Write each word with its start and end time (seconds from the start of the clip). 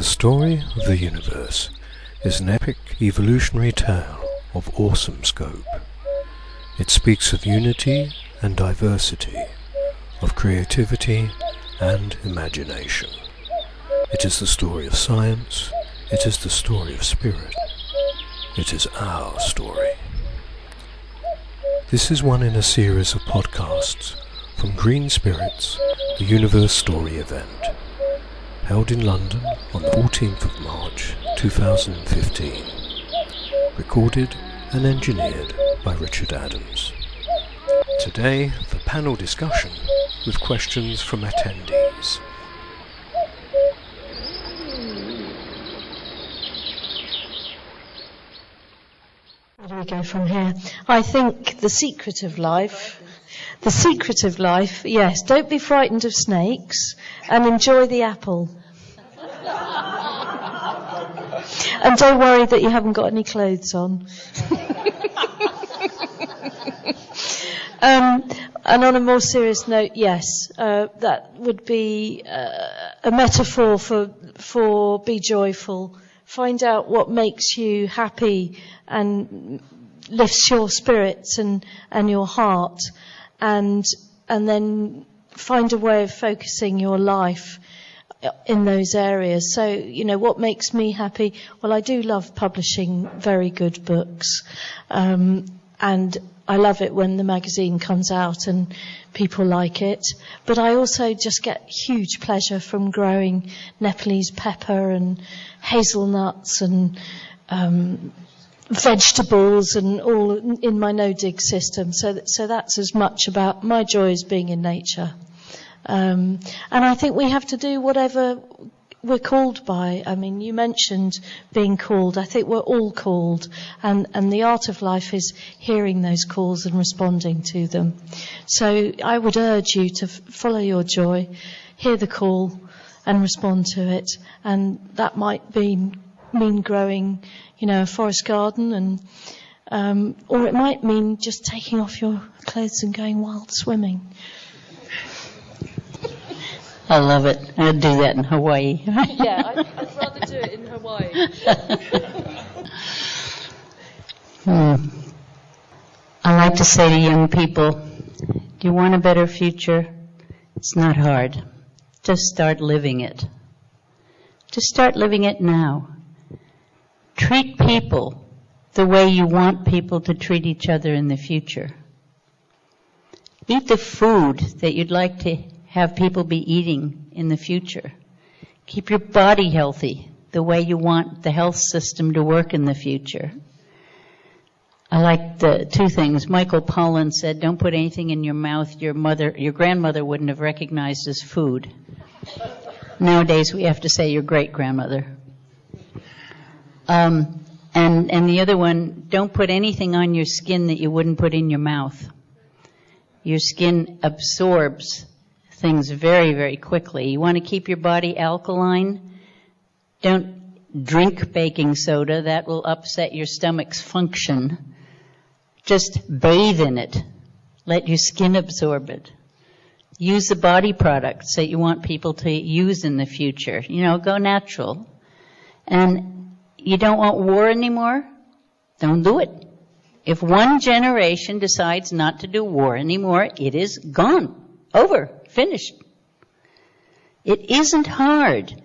The 0.00 0.06
story 0.06 0.64
of 0.76 0.86
the 0.86 0.96
universe 0.96 1.68
is 2.24 2.40
an 2.40 2.48
epic 2.48 2.78
evolutionary 3.02 3.70
tale 3.70 4.24
of 4.54 4.70
awesome 4.80 5.22
scope. 5.24 5.66
It 6.78 6.88
speaks 6.88 7.34
of 7.34 7.44
unity 7.44 8.14
and 8.40 8.56
diversity, 8.56 9.44
of 10.22 10.34
creativity 10.34 11.30
and 11.82 12.16
imagination. 12.24 13.10
It 14.10 14.24
is 14.24 14.40
the 14.40 14.46
story 14.46 14.86
of 14.86 14.94
science, 14.94 15.70
it 16.10 16.26
is 16.26 16.38
the 16.38 16.48
story 16.48 16.94
of 16.94 17.04
spirit, 17.04 17.54
it 18.56 18.72
is 18.72 18.86
our 18.98 19.38
story. 19.38 19.92
This 21.90 22.10
is 22.10 22.22
one 22.22 22.42
in 22.42 22.56
a 22.56 22.62
series 22.62 23.14
of 23.14 23.20
podcasts 23.24 24.14
from 24.56 24.74
Green 24.76 25.10
Spirits, 25.10 25.78
the 26.18 26.24
Universe 26.24 26.72
Story 26.72 27.16
event, 27.16 27.59
held 28.70 28.92
in 28.92 29.04
London 29.04 29.40
on 29.74 29.82
the 29.82 29.90
14th 29.90 30.44
of 30.44 30.60
March 30.60 31.16
2015. 31.36 32.64
Recorded 33.76 34.36
and 34.70 34.86
engineered 34.86 35.52
by 35.84 35.92
Richard 35.94 36.32
Adams. 36.32 36.92
Today, 37.98 38.52
the 38.70 38.78
panel 38.86 39.16
discussion 39.16 39.72
with 40.24 40.38
questions 40.38 41.02
from 41.02 41.22
attendees. 41.22 42.20
Where 49.56 49.66
do 49.66 49.74
we 49.74 49.84
go 49.84 50.04
from 50.04 50.28
here? 50.28 50.54
I 50.86 51.02
think 51.02 51.58
the 51.58 51.70
secret 51.70 52.22
of 52.22 52.38
life, 52.38 53.02
the 53.62 53.72
secret 53.72 54.22
of 54.22 54.38
life, 54.38 54.84
yes, 54.84 55.22
don't 55.22 55.50
be 55.50 55.58
frightened 55.58 56.04
of 56.04 56.14
snakes 56.14 56.94
and 57.28 57.46
enjoy 57.46 57.88
the 57.88 58.02
apple. 58.02 58.48
And 61.82 61.96
don't 61.96 62.18
worry 62.18 62.46
that 62.46 62.62
you 62.62 62.70
haven't 62.70 62.92
got 62.92 63.06
any 63.06 63.24
clothes 63.24 63.74
on. 63.74 64.06
um, 67.80 68.28
and 68.64 68.84
on 68.84 68.96
a 68.96 69.00
more 69.00 69.20
serious 69.20 69.66
note, 69.66 69.92
yes, 69.94 70.50
uh, 70.58 70.88
that 70.98 71.34
would 71.36 71.64
be 71.64 72.22
uh, 72.26 72.90
a 73.04 73.10
metaphor 73.10 73.78
for 73.78 74.10
for 74.36 75.02
be 75.02 75.18
joyful. 75.20 75.96
Find 76.24 76.62
out 76.62 76.88
what 76.88 77.10
makes 77.10 77.56
you 77.56 77.88
happy 77.88 78.62
and 78.86 79.62
lifts 80.08 80.50
your 80.50 80.68
spirits 80.68 81.38
and 81.38 81.64
and 81.90 82.10
your 82.10 82.26
heart, 82.26 82.80
and 83.40 83.84
and 84.28 84.48
then 84.48 85.06
find 85.30 85.72
a 85.72 85.78
way 85.78 86.02
of 86.02 86.12
focusing 86.12 86.78
your 86.78 86.98
life 86.98 87.59
in 88.46 88.64
those 88.64 88.94
areas. 88.94 89.54
So, 89.54 89.66
you 89.66 90.04
know, 90.04 90.18
what 90.18 90.38
makes 90.38 90.74
me 90.74 90.92
happy? 90.92 91.34
Well, 91.62 91.72
I 91.72 91.80
do 91.80 92.02
love 92.02 92.34
publishing 92.34 93.08
very 93.18 93.50
good 93.50 93.84
books. 93.84 94.42
Um, 94.90 95.46
and 95.80 96.16
I 96.46 96.56
love 96.56 96.82
it 96.82 96.92
when 96.92 97.16
the 97.16 97.24
magazine 97.24 97.78
comes 97.78 98.10
out 98.10 98.46
and 98.46 98.74
people 99.14 99.44
like 99.44 99.82
it. 99.82 100.04
But 100.46 100.58
I 100.58 100.74
also 100.74 101.14
just 101.14 101.42
get 101.42 101.68
huge 101.68 102.20
pleasure 102.20 102.60
from 102.60 102.90
growing 102.90 103.50
Nepalese 103.78 104.30
pepper 104.30 104.90
and 104.90 105.20
hazelnuts 105.62 106.60
and 106.60 107.00
um, 107.48 108.12
vegetables 108.68 109.76
and 109.76 110.00
all 110.00 110.58
in 110.58 110.78
my 110.78 110.92
no 110.92 111.12
dig 111.12 111.40
system. 111.40 111.92
So, 111.92 112.20
so 112.26 112.46
that's 112.46 112.78
as 112.78 112.94
much 112.94 113.28
about 113.28 113.64
my 113.64 113.84
joy 113.84 114.12
as 114.12 114.24
being 114.24 114.50
in 114.50 114.60
nature. 114.60 115.14
Um, 115.86 116.40
and 116.70 116.84
I 116.84 116.94
think 116.94 117.16
we 117.16 117.30
have 117.30 117.46
to 117.46 117.56
do 117.56 117.80
whatever 117.80 118.40
we're 119.02 119.18
called 119.18 119.64
by. 119.64 120.02
I 120.06 120.14
mean, 120.14 120.40
you 120.40 120.52
mentioned 120.52 121.18
being 121.52 121.76
called. 121.76 122.18
I 122.18 122.24
think 122.24 122.46
we're 122.46 122.58
all 122.58 122.92
called, 122.92 123.48
and 123.82 124.06
and 124.14 124.32
the 124.32 124.42
art 124.42 124.68
of 124.68 124.82
life 124.82 125.14
is 125.14 125.32
hearing 125.58 126.02
those 126.02 126.24
calls 126.24 126.66
and 126.66 126.76
responding 126.76 127.42
to 127.44 127.66
them. 127.66 127.94
So 128.46 128.92
I 129.02 129.16
would 129.16 129.36
urge 129.36 129.74
you 129.74 129.88
to 129.96 130.04
f- 130.04 130.20
follow 130.28 130.58
your 130.58 130.82
joy, 130.82 131.28
hear 131.76 131.96
the 131.96 132.06
call, 132.06 132.60
and 133.06 133.22
respond 133.22 133.66
to 133.74 133.80
it. 133.80 134.10
And 134.44 134.78
that 134.94 135.16
might 135.16 135.52
be 135.52 135.92
mean 136.32 136.60
growing, 136.60 137.24
you 137.58 137.66
know, 137.66 137.82
a 137.82 137.86
forest 137.86 138.24
garden 138.24 138.72
and. 138.72 139.00
Um, 139.72 140.16
or 140.26 140.48
it 140.48 140.52
might 140.52 140.82
mean 140.82 141.18
just 141.18 141.44
taking 141.44 141.78
off 141.78 142.02
your 142.02 142.20
clothes 142.44 142.82
and 142.82 142.92
going 142.92 143.20
wild 143.20 143.52
swimming. 143.52 144.00
I 146.90 146.98
love 146.98 147.24
it. 147.24 147.38
I'd 147.56 147.80
do 147.80 147.98
that 147.98 148.16
in 148.16 148.24
Hawaii. 148.24 148.80
yeah, 148.84 149.44
I'd, 149.46 149.58
I'd, 149.58 149.96
rather 149.96 150.26
do 150.26 150.34
it 150.34 150.52
in 150.54 150.66
Hawaii. 150.66 151.28
hmm. 154.44 154.74
I 156.24 156.36
like 156.36 156.56
to 156.56 156.64
say 156.64 156.88
to 156.88 156.98
young 156.98 157.28
people, 157.28 157.70
do 157.70 158.66
you 158.66 158.72
want 158.72 158.96
a 158.96 158.98
better 158.98 159.28
future? 159.28 159.86
It's 160.56 160.74
not 160.74 160.96
hard. 160.96 161.40
Just 162.02 162.22
start 162.22 162.60
living 162.60 163.02
it. 163.02 163.24
Just 164.50 164.66
start 164.66 164.96
living 164.96 165.22
it 165.22 165.40
now. 165.40 165.94
Treat 167.16 167.56
people 167.56 168.28
the 168.72 168.84
way 168.84 169.06
you 169.06 169.28
want 169.28 169.64
people 169.64 170.00
to 170.00 170.14
treat 170.14 170.44
each 170.44 170.68
other 170.68 170.92
in 170.92 171.06
the 171.06 171.16
future. 171.16 171.70
Eat 173.46 173.68
the 173.68 173.76
food 173.76 174.40
that 174.58 174.74
you'd 174.74 174.90
like 174.90 175.20
to 175.20 175.36
have 175.70 175.94
people 175.94 176.24
be 176.24 176.52
eating 176.52 177.12
in 177.12 177.28
the 177.28 177.36
future. 177.36 177.92
Keep 178.66 178.90
your 178.90 178.98
body 178.98 179.50
healthy 179.50 180.10
the 180.32 180.42
way 180.42 180.60
you 180.60 180.76
want 180.76 181.22
the 181.22 181.30
health 181.30 181.54
system 181.54 182.12
to 182.12 182.24
work 182.24 182.54
in 182.54 182.64
the 182.64 182.74
future. 182.74 183.30
I 184.90 185.00
like 185.00 185.38
the 185.38 185.68
two 185.72 185.88
things. 185.88 186.28
Michael 186.28 186.60
Pollan 186.60 187.12
said, 187.12 187.38
don't 187.38 187.56
put 187.56 187.72
anything 187.72 188.10
in 188.10 188.24
your 188.24 188.34
mouth 188.34 188.82
your 188.82 188.94
mother, 188.94 189.32
your 189.38 189.52
grandmother 189.52 190.04
wouldn't 190.04 190.28
have 190.28 190.40
recognized 190.40 191.06
as 191.06 191.20
food. 191.22 191.72
Nowadays 192.98 193.54
we 193.54 193.62
have 193.62 193.80
to 193.82 193.88
say 193.88 194.10
your 194.10 194.22
great 194.22 194.52
grandmother. 194.52 195.06
Um, 196.88 197.44
and, 197.76 198.10
and 198.10 198.28
the 198.28 198.40
other 198.40 198.56
one, 198.56 199.06
don't 199.08 199.32
put 199.32 199.50
anything 199.50 199.94
on 199.94 200.16
your 200.16 200.24
skin 200.24 200.66
that 200.66 200.80
you 200.80 200.90
wouldn't 200.90 201.18
put 201.18 201.32
in 201.32 201.48
your 201.48 201.60
mouth. 201.60 202.08
Your 203.22 203.38
skin 203.38 204.00
absorbs 204.02 205.06
things 205.60 205.90
very, 205.90 206.32
very 206.34 206.56
quickly. 206.56 207.10
You 207.10 207.20
want 207.20 207.36
to 207.36 207.44
keep 207.44 207.68
your 207.68 207.76
body 207.76 208.16
alkaline? 208.16 209.18
Don't 210.02 210.84
drink 210.84 211.32
baking 211.32 211.74
soda. 211.74 212.22
That 212.22 212.46
will 212.46 212.64
upset 212.64 213.14
your 213.14 213.26
stomach's 213.26 213.80
function. 213.80 214.74
Just 215.64 216.00
bathe 216.08 216.60
in 216.60 216.78
it. 216.78 217.02
Let 217.66 217.88
your 217.88 217.98
skin 217.98 218.36
absorb 218.36 218.90
it. 218.90 219.12
Use 219.98 220.28
the 220.28 220.36
body 220.36 220.72
products 220.72 221.36
that 221.36 221.48
you 221.48 221.58
want 221.58 221.82
people 221.82 222.14
to 222.14 222.30
use 222.30 222.84
in 222.84 222.96
the 222.96 223.04
future. 223.04 223.62
You 223.68 223.82
know, 223.82 223.98
go 223.98 224.16
natural. 224.16 224.86
And 225.66 226.36
you 226.56 226.78
don't 226.78 226.98
want 226.98 227.18
war 227.18 227.48
anymore? 227.48 228.08
Don't 228.78 229.02
do 229.02 229.18
it. 229.18 229.30
If 230.06 230.22
one 230.22 230.60
generation 230.60 231.38
decides 231.38 231.92
not 231.92 232.20
to 232.20 232.26
do 232.26 232.42
war 232.42 232.76
anymore, 232.76 233.28
it 233.36 233.54
is 233.54 233.78
gone. 233.78 234.49
Over. 234.74 235.10
Finished. 235.28 235.74
It 237.24 237.50
isn't 237.50 237.86
hard. 237.86 238.62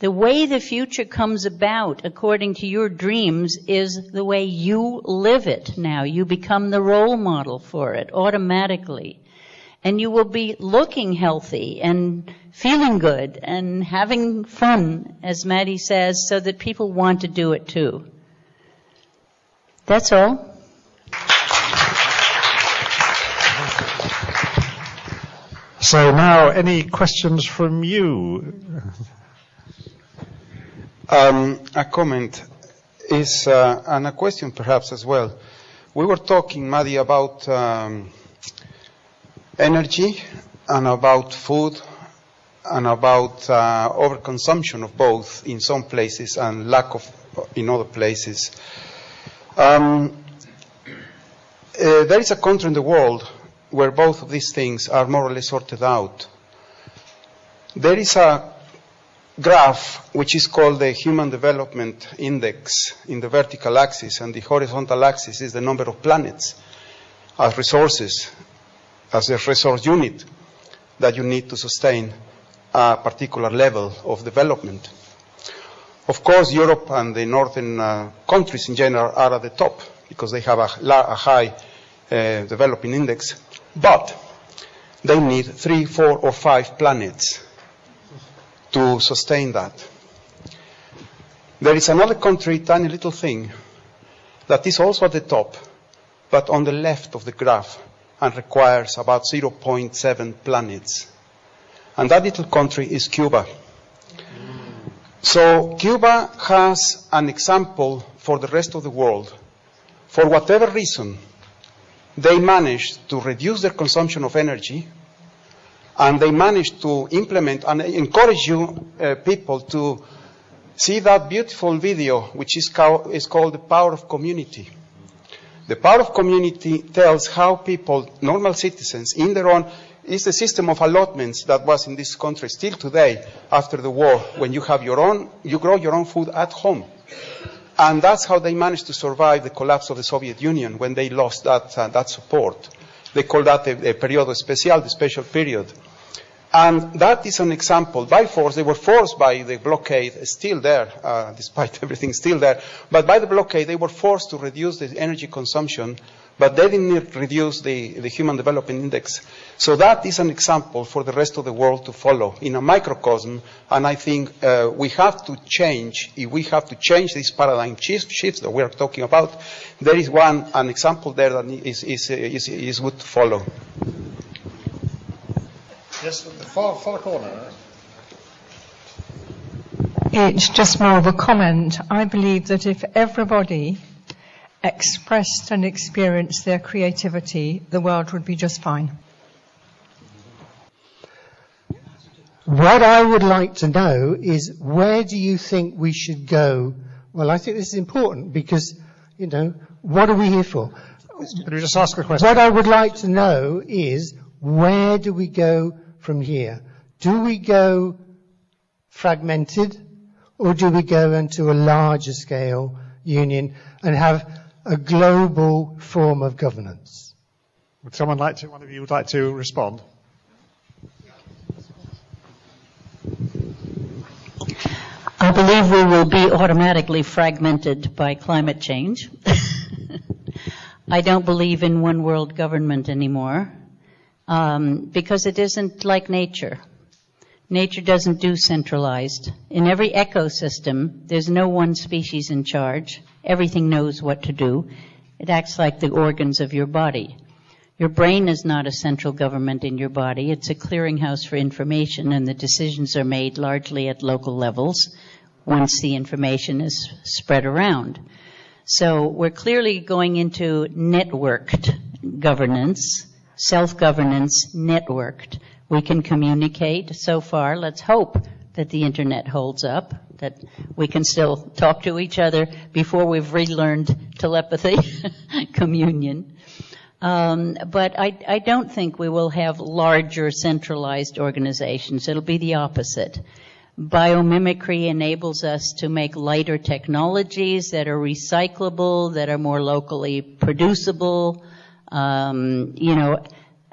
The 0.00 0.10
way 0.10 0.46
the 0.46 0.60
future 0.60 1.04
comes 1.04 1.44
about 1.44 2.04
according 2.04 2.54
to 2.54 2.66
your 2.66 2.88
dreams 2.88 3.58
is 3.66 4.00
the 4.12 4.24
way 4.24 4.44
you 4.44 5.02
live 5.04 5.48
it 5.48 5.76
now. 5.76 6.04
You 6.04 6.24
become 6.24 6.70
the 6.70 6.80
role 6.80 7.16
model 7.16 7.58
for 7.58 7.94
it 7.94 8.10
automatically. 8.12 9.18
And 9.82 10.00
you 10.00 10.10
will 10.10 10.24
be 10.24 10.56
looking 10.58 11.12
healthy 11.12 11.80
and 11.80 12.32
feeling 12.52 12.98
good 12.98 13.38
and 13.42 13.82
having 13.82 14.44
fun, 14.44 15.16
as 15.22 15.44
Maddie 15.44 15.78
says, 15.78 16.28
so 16.28 16.38
that 16.38 16.58
people 16.58 16.92
want 16.92 17.22
to 17.22 17.28
do 17.28 17.52
it 17.52 17.66
too. 17.66 18.06
That's 19.86 20.12
all. 20.12 20.57
Now, 25.96 26.48
any 26.48 26.82
questions 26.82 27.46
from 27.46 27.82
you? 27.82 28.52
Um, 31.08 31.60
a 31.74 31.86
comment 31.86 32.44
is, 33.08 33.46
uh, 33.46 33.82
and 33.86 34.06
a 34.06 34.12
question 34.12 34.52
perhaps 34.52 34.92
as 34.92 35.06
well. 35.06 35.38
We 35.94 36.04
were 36.04 36.18
talking, 36.18 36.68
Maddie, 36.68 36.96
about 36.96 37.48
um, 37.48 38.10
energy 39.58 40.20
and 40.68 40.86
about 40.86 41.32
food 41.32 41.80
and 42.70 42.86
about 42.86 43.48
uh, 43.48 43.90
overconsumption 43.94 44.84
of 44.84 44.94
both 44.98 45.46
in 45.46 45.60
some 45.60 45.84
places 45.84 46.36
and 46.36 46.70
lack 46.70 46.94
of 46.94 47.10
in 47.54 47.70
other 47.70 47.84
places. 47.84 48.50
Um, 49.56 50.24
uh, 51.80 52.04
there 52.04 52.20
is 52.20 52.30
a 52.30 52.36
country 52.36 52.68
in 52.68 52.74
the 52.74 52.82
world 52.82 53.26
where 53.70 53.90
both 53.90 54.22
of 54.22 54.30
these 54.30 54.52
things 54.52 54.88
are 54.88 55.06
more 55.06 55.24
or 55.24 55.32
less 55.32 55.48
sorted 55.48 55.82
out. 55.82 56.26
There 57.76 57.98
is 57.98 58.16
a 58.16 58.52
graph, 59.40 60.08
which 60.14 60.34
is 60.34 60.46
called 60.46 60.80
the 60.80 60.90
Human 60.92 61.30
Development 61.30 62.08
Index 62.18 62.94
in 63.06 63.20
the 63.20 63.28
vertical 63.28 63.78
axis, 63.78 64.20
and 64.20 64.34
the 64.34 64.40
horizontal 64.40 65.04
axis 65.04 65.40
is 65.40 65.52
the 65.52 65.60
number 65.60 65.84
of 65.84 66.02
planets 66.02 66.60
as 67.38 67.56
resources, 67.56 68.30
as 69.12 69.30
a 69.30 69.38
resource 69.38 69.86
unit 69.86 70.24
that 70.98 71.16
you 71.16 71.22
need 71.22 71.48
to 71.48 71.56
sustain 71.56 72.12
a 72.74 72.96
particular 72.96 73.50
level 73.50 73.92
of 74.04 74.24
development. 74.24 74.90
Of 76.08 76.24
course, 76.24 76.52
Europe 76.52 76.90
and 76.90 77.14
the 77.14 77.26
northern 77.26 77.78
uh, 77.78 78.10
countries 78.26 78.68
in 78.68 78.76
general 78.76 79.12
are 79.14 79.34
at 79.34 79.42
the 79.42 79.50
top 79.50 79.80
because 80.08 80.32
they 80.32 80.40
have 80.40 80.58
a, 80.58 80.68
a 80.82 81.14
high 81.14 81.54
uh, 82.10 82.44
developing 82.44 82.94
index, 82.94 83.34
but 83.76 84.16
they 85.04 85.20
need 85.20 85.46
three, 85.46 85.84
four, 85.84 86.18
or 86.18 86.32
five 86.32 86.78
planets 86.78 87.44
to 88.72 89.00
sustain 89.00 89.52
that. 89.52 89.72
There 91.60 91.74
is 91.74 91.88
another 91.88 92.14
country, 92.14 92.60
tiny 92.60 92.88
little 92.88 93.10
thing, 93.10 93.50
that 94.46 94.66
is 94.66 94.80
also 94.80 95.06
at 95.06 95.12
the 95.12 95.20
top, 95.20 95.56
but 96.30 96.50
on 96.50 96.64
the 96.64 96.72
left 96.72 97.14
of 97.14 97.24
the 97.24 97.32
graph, 97.32 97.78
and 98.20 98.36
requires 98.36 98.98
about 98.98 99.22
0.7 99.32 100.34
planets. 100.44 101.10
And 101.96 102.10
that 102.10 102.22
little 102.22 102.44
country 102.44 102.86
is 102.86 103.08
Cuba. 103.08 103.46
So 105.22 105.76
Cuba 105.78 106.30
has 106.38 107.08
an 107.12 107.28
example 107.28 108.04
for 108.18 108.38
the 108.38 108.46
rest 108.48 108.74
of 108.74 108.82
the 108.82 108.90
world. 108.90 109.34
For 110.06 110.28
whatever 110.28 110.68
reason, 110.68 111.18
they 112.20 112.38
managed 112.40 113.08
to 113.08 113.20
reduce 113.20 113.62
their 113.62 113.70
consumption 113.70 114.24
of 114.24 114.34
energy 114.34 114.88
and 115.96 116.18
they 116.18 116.32
managed 116.32 116.82
to 116.82 117.08
implement 117.12 117.64
and 117.64 117.80
encourage 117.82 118.46
you 118.46 118.90
uh, 119.00 119.14
people 119.16 119.60
to 119.60 120.02
see 120.74 120.98
that 120.98 121.28
beautiful 121.28 121.76
video 121.78 122.22
which 122.34 122.56
is, 122.56 122.68
co- 122.68 123.08
is 123.10 123.26
called 123.26 123.54
the 123.54 123.58
power 123.58 123.92
of 123.92 124.08
community. 124.08 124.68
The 125.68 125.76
power 125.76 126.00
of 126.00 126.12
community 126.12 126.82
tells 126.82 127.28
how 127.28 127.56
people 127.56 128.10
normal 128.20 128.54
citizens 128.54 129.14
in 129.16 129.34
their 129.34 129.48
own 129.48 129.70
is 130.02 130.24
the 130.24 130.32
system 130.32 130.70
of 130.70 130.80
allotments 130.80 131.44
that 131.44 131.64
was 131.64 131.86
in 131.86 131.94
this 131.94 132.16
country 132.16 132.48
still 132.48 132.72
today 132.72 133.24
after 133.52 133.76
the 133.76 133.90
war 133.90 134.18
when 134.38 134.52
you 134.52 134.62
have 134.62 134.82
your 134.82 134.98
own 134.98 135.30
you 135.44 135.58
grow 135.58 135.76
your 135.76 135.94
own 135.94 136.06
food 136.06 136.30
at 136.30 136.50
home 136.52 136.84
and 137.78 138.02
that's 138.02 138.24
how 138.24 138.38
they 138.38 138.54
managed 138.54 138.86
to 138.88 138.92
survive 138.92 139.44
the 139.44 139.50
collapse 139.50 139.90
of 139.90 139.96
the 139.96 140.02
Soviet 140.02 140.42
Union 140.42 140.78
when 140.78 140.94
they 140.94 141.08
lost 141.10 141.44
that, 141.44 141.76
uh, 141.78 141.88
that 141.88 142.10
support. 142.10 142.68
They 143.14 143.22
call 143.22 143.44
that 143.44 143.66
a, 143.66 143.90
a 143.90 143.94
periodo 143.94 144.32
especial, 144.32 144.80
the 144.80 144.90
special 144.90 145.22
period. 145.22 145.72
And 146.52 146.94
that 146.94 147.26
is 147.26 147.40
an 147.40 147.52
example. 147.52 148.06
By 148.06 148.26
force, 148.26 148.54
they 148.54 148.62
were 148.62 148.74
forced 148.74 149.18
by 149.18 149.42
the 149.42 149.58
blockade, 149.58 150.14
still 150.26 150.60
there, 150.60 150.90
uh, 151.04 151.32
despite 151.32 151.80
everything 151.82 152.12
still 152.12 152.38
there. 152.38 152.60
But 152.90 153.06
by 153.06 153.18
the 153.18 153.26
blockade, 153.26 153.66
they 153.68 153.76
were 153.76 153.88
forced 153.88 154.30
to 154.30 154.38
reduce 154.38 154.78
the 154.78 154.98
energy 154.98 155.26
consumption, 155.26 155.98
but 156.38 156.54
they 156.54 156.68
didn't 156.68 157.14
reduce 157.14 157.60
the, 157.60 157.94
the 157.94 158.08
human 158.08 158.36
development 158.36 158.80
index. 158.80 159.26
So 159.56 159.76
that 159.76 160.06
is 160.06 160.20
an 160.20 160.30
example 160.30 160.84
for 160.84 161.02
the 161.02 161.12
rest 161.12 161.36
of 161.36 161.44
the 161.44 161.52
world 161.52 161.86
to 161.86 161.92
follow 161.92 162.36
in 162.40 162.54
a 162.54 162.60
microcosm. 162.60 163.42
And 163.70 163.86
I 163.86 163.96
think 163.96 164.42
uh, 164.42 164.70
we 164.72 164.90
have 164.90 165.24
to 165.26 165.36
change, 165.46 166.12
if 166.16 166.30
we 166.30 166.44
have 166.44 166.66
to 166.66 166.76
change 166.76 167.14
this 167.14 167.30
paradigm 167.30 167.76
shift, 167.76 168.10
shifts 168.10 168.40
that 168.40 168.50
we 168.50 168.62
are 168.62 168.68
talking 168.68 169.04
about, 169.04 169.40
there 169.80 169.96
is 169.96 170.08
one, 170.08 170.46
an 170.54 170.68
example 170.68 171.12
there 171.12 171.30
that 171.30 171.46
is, 171.46 171.82
is, 171.82 172.10
is, 172.10 172.48
is 172.48 172.80
good 172.80 172.98
to 172.98 173.04
follow. 173.04 173.42
Yes, 176.04 176.22
the 176.22 176.44
far, 176.44 176.76
far 176.76 176.98
corner. 176.98 177.50
It's 180.12 180.48
just 180.48 180.80
more 180.80 180.96
of 180.96 181.06
a 181.06 181.12
comment. 181.12 181.78
I 181.90 182.04
believe 182.04 182.46
that 182.46 182.66
if 182.66 182.84
everybody 182.94 183.78
expressed 184.62 185.50
and 185.50 185.64
experienced 185.64 186.44
their 186.44 186.58
creativity, 186.58 187.62
the 187.70 187.80
world 187.80 188.12
would 188.12 188.24
be 188.24 188.36
just 188.36 188.62
fine. 188.62 188.98
What 192.44 192.82
I 192.82 193.02
would 193.02 193.22
like 193.22 193.56
to 193.56 193.68
know 193.68 194.16
is 194.18 194.56
where 194.58 195.04
do 195.04 195.18
you 195.18 195.36
think 195.36 195.74
we 195.76 195.92
should 195.92 196.26
go? 196.26 196.74
Well, 197.12 197.30
I 197.30 197.36
think 197.36 197.58
this 197.58 197.68
is 197.68 197.74
important 197.74 198.32
because, 198.32 198.78
you 199.18 199.26
know, 199.26 199.54
what 199.82 200.08
are 200.08 200.14
we 200.14 200.28
here 200.28 200.44
for? 200.44 200.72
Can 201.08 201.54
we 201.54 201.60
just 201.60 201.76
ask 201.76 201.98
a 201.98 202.04
question? 202.04 202.26
What 202.26 202.38
I 202.38 202.48
would 202.48 202.66
like 202.66 202.94
to 202.96 203.08
know 203.08 203.62
is 203.66 204.14
where 204.40 204.98
do 204.98 205.12
we 205.12 205.26
go 205.26 205.78
from 205.98 206.20
here? 206.20 206.62
Do 207.00 207.20
we 207.20 207.38
go 207.38 207.98
fragmented 208.88 209.76
or 210.38 210.54
do 210.54 210.70
we 210.70 210.82
go 210.82 211.12
into 211.12 211.50
a 211.50 211.54
larger 211.54 212.12
scale 212.12 212.78
union 213.04 213.54
and 213.82 213.94
have 213.94 214.47
a 214.68 214.76
global 214.76 215.78
form 215.80 216.22
of 216.22 216.36
governance? 216.36 217.14
Would 217.82 217.94
someone 217.94 218.18
like 218.18 218.36
to, 218.36 218.48
one 218.48 218.62
of 218.62 218.70
you 218.70 218.82
would 218.82 218.90
like 218.90 219.06
to 219.08 219.32
respond? 219.32 219.80
I 225.20 225.32
believe 225.32 225.70
we 225.70 225.84
will 225.84 226.04
be 226.04 226.30
automatically 226.30 227.02
fragmented 227.02 227.96
by 227.96 228.14
climate 228.14 228.60
change. 228.60 229.08
I 230.90 231.00
don't 231.00 231.24
believe 231.24 231.62
in 231.62 231.80
one 231.80 232.02
world 232.02 232.36
government 232.36 232.88
anymore 232.90 233.50
um, 234.28 234.84
because 234.84 235.24
it 235.24 235.38
isn't 235.38 235.84
like 235.84 236.10
nature. 236.10 236.58
Nature 237.50 237.80
doesn't 237.80 238.20
do 238.20 238.36
centralized. 238.36 239.32
In 239.48 239.66
every 239.66 239.90
ecosystem, 239.90 241.08
there's 241.08 241.30
no 241.30 241.48
one 241.48 241.74
species 241.74 242.30
in 242.30 242.44
charge. 242.44 243.00
Everything 243.24 243.70
knows 243.70 244.02
what 244.02 244.24
to 244.24 244.32
do. 244.32 244.68
It 245.18 245.30
acts 245.30 245.58
like 245.58 245.80
the 245.80 245.88
organs 245.88 246.40
of 246.40 246.52
your 246.52 246.66
body. 246.66 247.16
Your 247.78 247.88
brain 247.88 248.28
is 248.28 248.44
not 248.44 248.66
a 248.66 248.72
central 248.72 249.14
government 249.14 249.64
in 249.64 249.78
your 249.78 249.88
body. 249.88 250.30
It's 250.30 250.50
a 250.50 250.54
clearinghouse 250.54 251.26
for 251.26 251.36
information 251.36 252.12
and 252.12 252.28
the 252.28 252.34
decisions 252.34 252.96
are 252.96 253.04
made 253.04 253.38
largely 253.38 253.88
at 253.88 254.02
local 254.02 254.36
levels 254.36 254.94
once 255.46 255.80
the 255.80 255.94
information 255.96 256.60
is 256.60 256.92
spread 257.04 257.46
around. 257.46 257.98
So 258.66 259.08
we're 259.08 259.30
clearly 259.30 259.80
going 259.80 260.16
into 260.16 260.66
networked 260.66 261.72
governance, 262.20 263.06
self-governance, 263.36 264.54
networked. 264.54 265.38
We 265.68 265.82
can 265.82 266.02
communicate 266.02 266.96
so 266.96 267.20
far. 267.20 267.56
Let's 267.56 267.80
hope 267.80 268.18
that 268.54 268.70
the 268.70 268.84
internet 268.84 269.28
holds 269.28 269.64
up, 269.64 269.94
that 270.18 270.42
we 270.74 270.88
can 270.88 271.04
still 271.04 271.36
talk 271.36 271.82
to 271.82 271.98
each 271.98 272.18
other 272.18 272.48
before 272.72 273.04
we've 273.04 273.32
relearned 273.32 274.14
telepathy, 274.18 274.78
communion. 275.52 276.36
Um, 277.00 277.56
but 277.66 277.98
I, 277.98 278.18
I, 278.26 278.38
don't 278.40 278.72
think 278.72 278.98
we 278.98 279.08
will 279.08 279.30
have 279.30 279.60
larger 279.60 280.32
centralized 280.32 281.20
organizations. 281.20 282.08
It'll 282.08 282.22
be 282.22 282.38
the 282.38 282.54
opposite. 282.54 283.20
Biomimicry 283.78 284.88
enables 284.88 285.44
us 285.44 285.74
to 285.78 285.88
make 285.88 286.16
lighter 286.16 286.58
technologies 286.58 287.70
that 287.70 287.86
are 287.86 287.96
recyclable, 287.96 289.14
that 289.14 289.28
are 289.28 289.38
more 289.38 289.62
locally 289.62 290.22
producible. 290.22 291.44
Um, 291.92 292.74
you 292.76 292.96
know, 292.96 293.22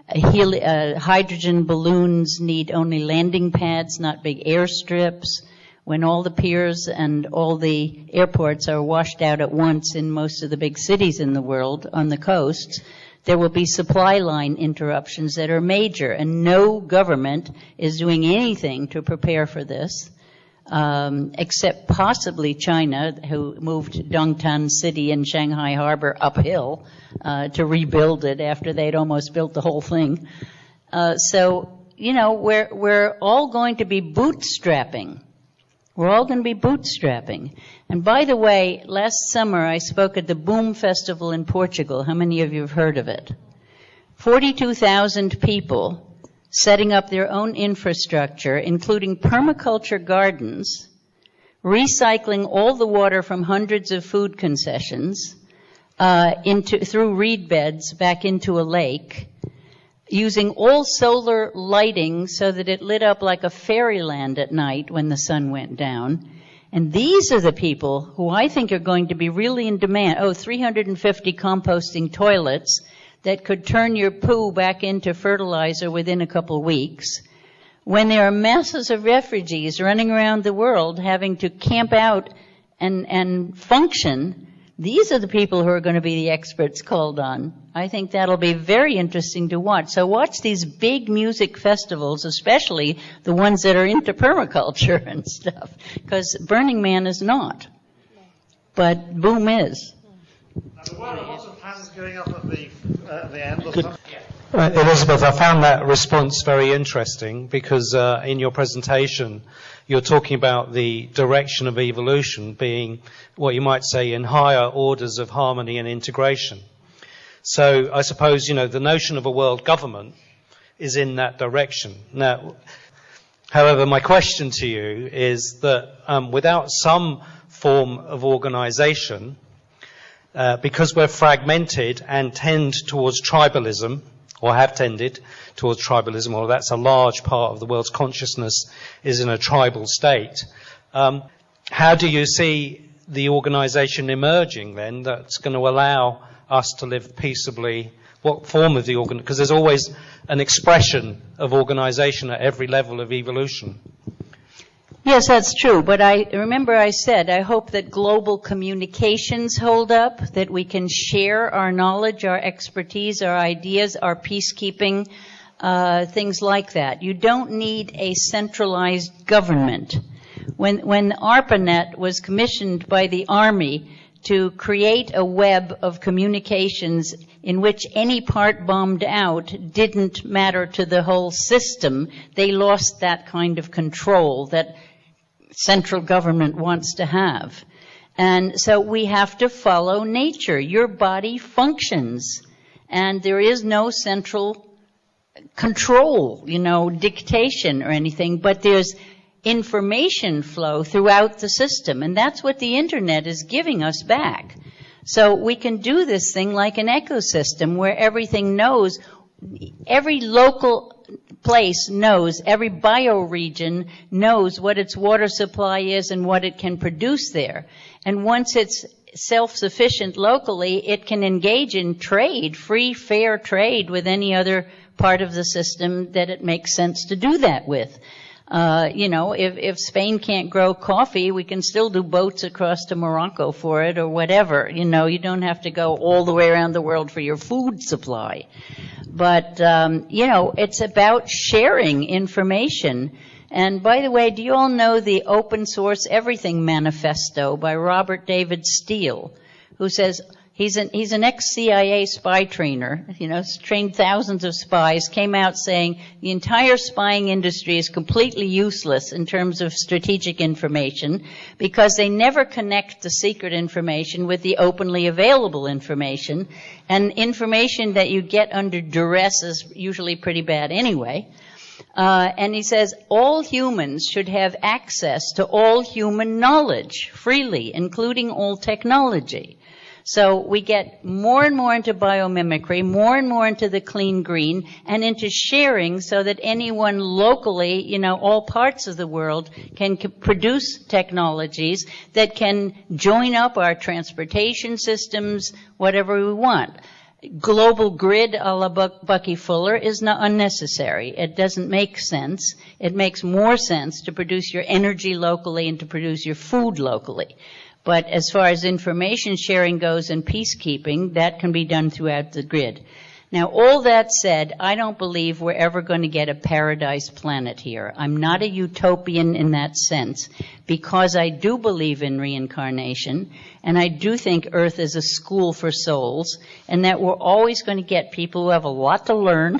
Uh, 0.08 1.00
hydrogen 1.00 1.64
balloons 1.64 2.40
need 2.40 2.72
only 2.72 3.04
landing 3.04 3.52
pads, 3.52 4.00
not 4.00 4.22
big 4.22 4.46
airstrips. 4.46 5.42
When 5.84 6.04
all 6.04 6.22
the 6.22 6.30
piers 6.32 6.88
and 6.88 7.26
all 7.28 7.58
the 7.58 8.06
airports 8.14 8.68
are 8.68 8.84
washed 8.84 9.24
out 9.24 9.42
at 9.42 9.52
once 9.52 9.96
in 9.96 10.12
most 10.12 10.44
of 10.44 10.52
the 10.52 10.58
big 10.58 10.78
cities 10.78 11.20
in 11.20 11.34
the 11.34 11.42
world 11.42 11.88
on 11.92 12.10
the 12.10 12.18
coasts, 12.18 12.82
there 13.24 13.38
will 13.40 13.50
be 13.50 13.66
supply 13.66 14.20
line 14.20 14.58
interruptions 14.58 15.36
that 15.36 15.50
are 15.50 15.62
major, 15.62 16.12
and 16.12 16.44
no 16.44 16.80
government 16.80 17.50
is 17.80 17.98
doing 17.98 18.26
anything 18.26 18.88
to 18.90 19.02
prepare 19.02 19.48
for 19.48 19.64
this, 19.64 20.12
except 20.72 21.88
possibly 21.88 22.54
China, 22.54 23.14
who 23.28 23.56
moved 23.60 23.94
Dongtan 24.10 24.70
City 24.70 25.12
and 25.12 25.28
Shanghai 25.28 25.76
Harbor 25.76 26.16
uphill 26.20 26.86
uh, 27.24 27.50
to 27.50 27.66
rebuild 27.66 28.26
it 28.26 28.42
after 28.42 28.74
they'd 28.74 28.96
almost 28.96 29.34
built 29.34 29.54
the 29.54 29.62
whole 29.62 29.82
thing. 29.82 30.28
Uh, 30.92 31.18
so, 31.18 31.86
you 31.98 32.14
know, 32.14 32.34
we're 32.34 32.70
we're 32.72 33.18
all 33.22 33.52
going 33.52 33.78
to 33.78 33.86
be 33.86 34.02
bootstrapping. 34.02 35.22
We're 35.96 36.10
all 36.10 36.26
going 36.26 36.44
to 36.44 36.44
be 36.44 36.60
bootstrapping. 36.60 37.56
And 37.88 38.04
by 38.04 38.26
the 38.26 38.36
way, 38.36 38.84
last 38.86 39.30
summer 39.30 39.66
I 39.66 39.78
spoke 39.78 40.18
at 40.18 40.28
the 40.28 40.36
Boom 40.36 40.74
Festival 40.74 41.32
in 41.32 41.46
Portugal. 41.46 42.04
How 42.04 42.14
many 42.14 42.42
of 42.42 42.52
you 42.52 42.62
have 42.62 42.72
heard 42.72 42.98
of 42.98 43.08
it? 43.08 43.32
42,000 44.16 45.40
people 45.40 46.05
setting 46.56 46.94
up 46.94 47.10
their 47.10 47.30
own 47.30 47.54
infrastructure, 47.54 48.58
including 48.58 49.18
permaculture 49.18 50.04
gardens, 50.04 50.88
recycling 51.64 52.48
all 52.48 52.76
the 52.76 52.88
water 52.88 53.22
from 53.22 53.44
hundreds 53.44 53.92
of 53.92 54.06
food 54.06 54.38
concessions 54.38 55.36
uh, 56.00 56.32
into, 56.46 56.80
through 56.86 57.16
reed 57.16 57.50
beds 57.50 57.94
back 57.94 58.24
into 58.24 58.58
a 58.58 58.64
lake, 58.64 59.28
using 60.10 60.52
all 60.52 60.86
solar 60.86 61.52
lighting 61.54 62.26
so 62.26 62.54
that 62.54 62.70
it 62.70 62.82
lit 62.82 63.04
up 63.04 63.22
like 63.22 63.44
a 63.44 63.50
fairyland 63.50 64.40
at 64.40 64.54
night 64.54 64.90
when 64.90 65.10
the 65.10 65.18
sun 65.18 65.52
went 65.52 65.76
down. 65.76 66.30
And 66.72 66.94
these 66.94 67.34
are 67.34 67.42
the 67.42 67.52
people 67.52 68.02
who 68.02 68.30
I 68.30 68.48
think 68.48 68.72
are 68.72 68.80
going 68.80 69.10
to 69.10 69.16
be 69.16 69.28
really 69.28 69.68
in 69.68 69.78
demand. 69.78 70.20
Oh, 70.22 70.34
350 70.34 71.34
composting 71.34 72.14
toilets 72.14 72.82
that 73.26 73.44
could 73.44 73.66
turn 73.66 73.96
your 73.96 74.12
poo 74.12 74.52
back 74.52 74.84
into 74.84 75.14
fertilizer 75.14 75.90
within 75.90 76.22
a 76.22 76.28
couple 76.28 76.64
weeks. 76.64 77.22
When 77.84 78.08
there 78.08 78.28
are 78.28 78.32
masses 78.32 78.92
of 78.92 79.04
refugees 79.04 79.82
running 79.82 80.12
around 80.12 80.44
the 80.44 80.54
world 80.54 81.00
having 81.00 81.38
to 81.38 81.50
camp 81.50 81.92
out 81.92 82.30
and, 82.80 83.08
and 83.10 83.58
function, 83.58 84.48
these 84.78 85.12
are 85.12 85.20
the 85.20 85.28
people 85.28 85.64
who 85.64 85.70
are 85.70 85.82
going 85.82 85.96
to 85.96 86.02
be 86.02 86.16
the 86.16 86.30
experts 86.30 86.84
called 86.84 87.20
on. 87.20 87.54
I 87.74 87.88
think 87.88 88.12
that'll 88.12 88.38
be 88.38 88.54
very 88.54 88.96
interesting 88.96 89.50
to 89.50 89.60
watch. 89.60 89.90
So 89.90 90.06
watch 90.06 90.42
these 90.42 90.64
big 90.64 91.10
music 91.10 91.58
festivals, 91.58 92.26
especially 92.26 93.00
the 93.24 93.34
ones 93.34 93.64
that 93.64 93.76
are 93.76 93.86
into 93.86 94.14
permaculture 94.14 95.04
and 95.06 95.26
stuff, 95.26 95.72
because 95.96 96.38
Burning 96.48 96.82
Man 96.82 97.08
is 97.08 97.22
not. 97.22 97.68
But 98.76 99.16
Boom 99.16 99.48
is. 99.48 99.94
There 101.96 102.04
were 102.04 102.14
lots 102.14 102.28
of 102.28 102.44
hands 102.44 102.46
going 102.46 102.46
up 102.46 102.46
at 102.46 102.50
the, 102.50 102.70
uh, 103.10 103.28
the 103.30 103.46
end. 103.46 103.98
Uh, 104.54 104.82
Elizabeth, 104.82 105.24
I 105.24 105.32
found 105.32 105.64
that 105.64 105.86
response 105.86 106.44
very 106.44 106.72
interesting 106.72 107.48
because 107.48 107.94
uh, 107.94 108.22
in 108.26 108.40
your 108.40 108.52
presentation 108.52 109.42
you're 109.88 110.02
talking 110.02 110.36
about 110.36 110.74
the 110.74 111.08
direction 111.14 111.68
of 111.68 111.80
evolution 111.80 112.54
being 112.54 113.02
what 113.36 113.54
you 113.54 113.62
might 113.62 113.84
say 113.86 114.12
in 114.12 114.26
higher 114.26 114.66
orders 114.66 115.20
of 115.20 115.30
harmony 115.30 115.78
and 115.78 115.88
integration. 115.88 116.60
So 117.44 117.90
I 117.94 118.02
suppose, 118.02 118.48
you 118.48 118.56
know, 118.56 118.68
the 118.68 118.80
notion 118.82 119.18
of 119.18 119.26
a 119.26 119.32
world 119.32 119.64
government 119.64 120.16
is 120.78 120.98
in 120.98 121.16
that 121.16 121.38
direction. 121.38 121.96
Now, 122.12 122.58
however, 123.52 123.86
my 123.86 124.02
question 124.02 124.50
to 124.52 124.68
you 124.68 125.10
is 125.12 125.60
that 125.62 125.96
um, 126.08 126.32
without 126.32 126.66
some 126.70 127.22
form 127.48 128.00
of 128.00 128.26
organization, 128.26 129.38
uh, 130.36 130.58
because 130.58 130.94
we're 130.94 131.08
fragmented 131.08 132.04
and 132.08 132.34
tend 132.34 132.74
towards 132.88 133.22
tribalism, 133.22 134.02
or 134.42 134.54
have 134.54 134.76
tended 134.76 135.20
towards 135.56 135.82
tribalism, 135.82 136.36
or 136.36 136.48
that's 136.48 136.72
a 136.72 136.76
large 136.76 137.24
part 137.24 137.54
of 137.54 137.60
the 137.60 137.66
world's 137.66 137.90
consciousness 137.90 138.70
is 139.04 139.22
in 139.22 139.30
a 139.30 139.38
tribal 139.38 139.86
state. 139.88 140.44
Um, 140.94 141.24
how 141.72 141.96
do 141.96 142.08
you 142.08 142.26
see 142.26 142.90
the 143.08 143.30
organization 143.30 144.10
emerging 144.10 144.76
then 144.76 145.04
that's 145.04 145.38
going 145.38 145.54
to 145.54 145.68
allow 145.68 146.28
us 146.50 146.74
to 146.80 146.86
live 146.86 147.16
peaceably? 147.16 147.92
What 148.22 148.46
form 148.46 148.76
of 148.76 148.86
the 148.86 148.98
organ? 148.98 149.18
Because 149.18 149.38
there's 149.38 149.52
always 149.52 149.90
an 150.28 150.42
expression 150.42 151.22
of 151.38 151.54
organization 151.54 152.30
at 152.30 152.42
every 152.42 152.68
level 152.68 153.00
of 153.00 153.14
evolution. 153.14 153.80
Yes, 155.06 155.28
that's 155.28 155.54
true. 155.54 155.84
But 155.84 156.02
I 156.02 156.26
remember 156.34 156.76
I 156.76 156.90
said 156.90 157.30
I 157.30 157.42
hope 157.42 157.70
that 157.72 157.92
global 157.92 158.40
communications 158.40 159.56
hold 159.56 159.92
up, 159.92 160.18
that 160.34 160.50
we 160.50 160.66
can 160.66 160.88
share 160.90 161.54
our 161.54 161.72
knowledge, 161.72 162.26
our 162.26 162.40
expertise, 162.40 163.22
our 163.22 163.38
ideas, 163.38 163.96
our 163.96 164.16
peacekeeping, 164.16 165.08
uh, 165.60 166.08
things 166.08 166.42
like 166.42 166.74
that. 166.74 167.04
You 167.04 167.14
don't 167.14 167.52
need 167.52 167.92
a 167.94 168.16
centralized 168.16 169.28
government. 169.28 169.96
When 170.58 170.80
when 170.80 171.12
ARPANET 171.12 172.00
was 172.00 172.20
commissioned 172.20 172.88
by 172.88 173.06
the 173.06 173.28
Army 173.30 173.88
to 174.24 174.50
create 174.52 175.12
a 175.14 175.24
web 175.24 175.78
of 175.84 176.00
communications 176.00 177.14
in 177.44 177.62
which 177.62 177.86
any 177.94 178.22
part 178.22 178.66
bombed 178.66 179.04
out 179.04 179.54
didn't 179.72 180.26
matter 180.26 180.66
to 180.66 180.84
the 180.84 181.04
whole 181.04 181.30
system, 181.30 182.08
they 182.34 182.52
lost 182.52 183.02
that 183.02 183.28
kind 183.28 183.60
of 183.60 183.70
control 183.70 184.48
that 184.48 184.76
central 185.56 186.02
government 186.02 186.56
wants 186.56 186.96
to 186.96 187.06
have. 187.06 187.64
And 188.18 188.60
so 188.60 188.80
we 188.80 189.06
have 189.06 189.38
to 189.40 189.50
follow 189.50 190.04
nature. 190.04 190.60
Your 190.60 190.88
body 190.88 191.38
functions. 191.38 192.42
And 192.90 193.22
there 193.22 193.40
is 193.40 193.64
no 193.64 193.90
central 193.90 194.66
control, 195.56 196.44
you 196.48 196.60
know, 196.60 196.90
dictation 196.90 197.84
or 197.84 197.90
anything, 197.90 198.38
but 198.38 198.62
there's 198.62 198.96
information 199.44 200.42
flow 200.42 200.84
throughout 200.84 201.40
the 201.40 201.50
system. 201.50 202.04
And 202.04 202.16
that's 202.16 202.44
what 202.44 202.60
the 202.60 202.78
internet 202.78 203.28
is 203.28 203.44
giving 203.44 203.84
us 203.84 204.02
back. 204.04 204.56
So 205.06 205.36
we 205.36 205.56
can 205.56 205.78
do 205.78 206.06
this 206.06 206.32
thing 206.34 206.54
like 206.54 206.78
an 206.78 206.88
ecosystem 206.88 207.76
where 207.76 207.96
everything 207.96 208.56
knows, 208.56 208.98
every 209.86 210.22
local 210.22 210.95
place 211.46 211.90
knows, 211.90 212.42
every 212.46 212.70
bioregion 212.70 213.88
knows 214.12 214.60
what 214.60 214.78
its 214.78 214.98
water 214.98 215.28
supply 215.28 215.80
is 215.80 216.12
and 216.12 216.26
what 216.26 216.44
it 216.44 216.58
can 216.58 216.78
produce 216.78 217.32
there. 217.32 217.68
And 218.06 218.26
once 218.26 218.56
it's 218.56 218.84
self-sufficient 219.14 220.18
locally, 220.18 220.86
it 220.86 221.06
can 221.06 221.24
engage 221.24 221.76
in 221.76 222.00
trade, 222.00 222.58
free, 222.58 222.94
fair 222.94 223.38
trade 223.38 223.90
with 223.90 224.08
any 224.08 224.36
other 224.36 224.68
part 224.98 225.22
of 225.22 225.34
the 225.34 225.44
system 225.44 226.12
that 226.14 226.30
it 226.30 226.44
makes 226.44 226.76
sense 226.76 227.06
to 227.06 227.16
do 227.16 227.38
that 227.38 227.68
with. 227.68 227.98
Uh, 228.48 228.90
you 228.94 229.10
know, 229.10 229.34
if, 229.34 229.58
if 229.58 229.80
Spain 229.80 230.20
can't 230.20 230.50
grow 230.50 230.74
coffee, 230.74 231.32
we 231.32 231.44
can 231.44 231.62
still 231.62 231.90
do 231.90 232.04
boats 232.04 232.44
across 232.44 232.86
to 232.86 232.96
Morocco 232.96 233.52
for 233.52 233.84
it 233.84 233.98
or 233.98 234.08
whatever. 234.08 234.70
You 234.72 234.86
know, 234.86 235.08
you 235.08 235.18
don't 235.20 235.42
have 235.42 235.62
to 235.62 235.72
go 235.72 235.96
all 235.96 236.26
the 236.26 236.34
way 236.34 236.50
around 236.50 236.74
the 236.74 236.82
world 236.82 237.12
for 237.12 237.22
your 237.22 237.38
food 237.38 237.82
supply. 237.82 238.48
But, 239.16 239.62
um, 239.62 240.08
you 240.10 240.28
know, 240.28 240.54
it's 240.58 240.82
about 240.82 241.30
sharing 241.30 242.04
information. 242.04 243.18
And 243.50 243.82
by 243.82 244.02
the 244.02 244.12
way, 244.12 244.30
do 244.30 244.44
you 244.44 244.54
all 244.54 244.68
know 244.68 245.00
the 245.00 245.24
Open 245.26 245.66
Source 245.66 246.06
Everything 246.06 246.66
Manifesto 246.66 247.56
by 247.56 247.76
Robert 247.76 248.28
David 248.28 248.66
Steele, 248.66 249.32
who 249.78 249.88
says 249.88 250.20
He's 250.58 250.78
an, 250.78 250.90
he's 250.94 251.12
an 251.12 251.26
ex-CIA 251.26 252.06
spy 252.06 252.46
trainer, 252.46 253.06
you 253.20 253.28
know, 253.28 253.44
trained 253.62 253.94
thousands 253.94 254.46
of 254.46 254.56
spies, 254.56 255.10
came 255.10 255.36
out 255.36 255.58
saying 255.58 256.00
the 256.22 256.32
entire 256.32 256.78
spying 256.78 257.28
industry 257.28 257.78
is 257.78 257.90
completely 257.90 258.46
useless 258.46 259.12
in 259.12 259.26
terms 259.26 259.60
of 259.60 259.74
strategic 259.74 260.40
information 260.40 261.26
because 261.58 261.98
they 261.98 262.08
never 262.08 262.46
connect 262.46 263.02
the 263.02 263.10
secret 263.10 263.52
information 263.52 264.28
with 264.28 264.44
the 264.44 264.56
openly 264.56 265.08
available 265.08 265.68
information. 265.68 266.48
And 266.88 267.12
information 267.12 267.96
that 267.96 268.10
you 268.10 268.22
get 268.22 268.54
under 268.54 268.80
duress 268.80 269.44
is 269.44 269.70
usually 269.76 270.16
pretty 270.16 270.42
bad 270.42 270.72
anyway. 270.72 271.28
Uh, 271.94 272.32
and 272.38 272.56
he 272.56 272.64
says 272.64 272.94
all 273.10 273.44
humans 273.44 274.08
should 274.10 274.30
have 274.30 274.56
access 274.64 275.34
to 275.34 275.44
all 275.44 275.82
human 275.82 276.40
knowledge 276.40 277.10
freely, 277.14 277.76
including 277.76 278.32
all 278.32 278.56
technology. 278.56 279.60
So 280.08 280.38
we 280.38 280.62
get 280.62 281.04
more 281.04 281.44
and 281.44 281.58
more 281.58 281.74
into 281.74 281.96
biomimicry, 281.96 282.86
more 282.86 283.18
and 283.18 283.28
more 283.28 283.48
into 283.48 283.70
the 283.70 283.82
clean 283.82 284.22
green, 284.22 284.70
and 284.86 285.04
into 285.04 285.32
sharing 285.32 286.00
so 286.00 286.22
that 286.22 286.40
anyone 286.44 287.00
locally, 287.00 287.82
you 287.82 287.98
know, 287.98 288.16
all 288.16 288.44
parts 288.44 288.86
of 288.86 288.98
the 288.98 289.08
world 289.08 289.50
can 289.76 289.98
produce 289.98 290.86
technologies 290.86 291.88
that 292.14 292.36
can 292.36 292.76
join 292.96 293.34
up 293.34 293.58
our 293.58 293.74
transportation 293.74 294.78
systems, 294.78 295.54
whatever 295.78 296.24
we 296.24 296.34
want 296.34 296.78
global 297.40 297.90
grid 297.90 298.36
a 298.40 298.56
la 298.56 298.70
Bucky 298.70 299.36
Fuller 299.36 299.76
is 299.76 300.00
not 300.00 300.24
unnecessary. 300.24 301.10
It 301.18 301.36
doesn't 301.36 301.70
make 301.70 301.98
sense. 301.98 302.54
It 302.80 302.94
makes 302.94 303.24
more 303.24 303.58
sense 303.58 304.02
to 304.04 304.12
produce 304.12 304.54
your 304.54 304.64
energy 304.68 305.16
locally 305.16 305.68
and 305.68 305.80
to 305.80 305.88
produce 305.88 306.24
your 306.24 306.36
food 306.36 306.78
locally. 306.78 307.36
But 307.86 308.08
as 308.08 308.32
far 308.32 308.48
as 308.48 308.66
information 308.66 309.38
sharing 309.38 309.78
goes 309.78 310.10
and 310.10 310.26
peacekeeping, 310.26 311.14
that 311.14 311.40
can 311.40 311.52
be 311.52 311.66
done 311.66 311.92
throughout 311.92 312.34
the 312.34 312.44
grid. 312.44 312.84
Now, 313.32 313.48
all 313.48 313.82
that 313.82 314.12
said, 314.12 314.54
I 314.60 314.76
don't 314.76 314.98
believe 314.98 315.42
we're 315.42 315.52
ever 315.52 315.82
going 315.82 316.04
to 316.04 316.08
get 316.08 316.30
a 316.30 316.36
paradise 316.36 317.10
planet 317.10 317.60
here. 317.60 317.94
I'm 317.98 318.18
not 318.18 318.42
a 318.42 318.50
utopian 318.50 319.36
in 319.36 319.52
that 319.52 319.76
sense 319.76 320.30
because 320.66 321.16
I 321.16 321.30
do 321.30 321.58
believe 321.58 322.02
in 322.02 322.20
reincarnation 322.20 323.32
and 323.64 323.78
I 323.78 323.90
do 323.90 324.18
think 324.18 324.50
Earth 324.52 324.80
is 324.80 324.96
a 324.96 325.02
school 325.02 325.54
for 325.54 325.72
souls 325.72 326.38
and 326.68 326.86
that 326.86 327.02
we're 327.02 327.14
always 327.14 327.62
going 327.62 327.78
to 327.78 327.84
get 327.84 328.12
people 328.12 328.44
who 328.44 328.50
have 328.50 328.64
a 328.64 328.70
lot 328.70 329.08
to 329.08 329.16
learn 329.16 329.60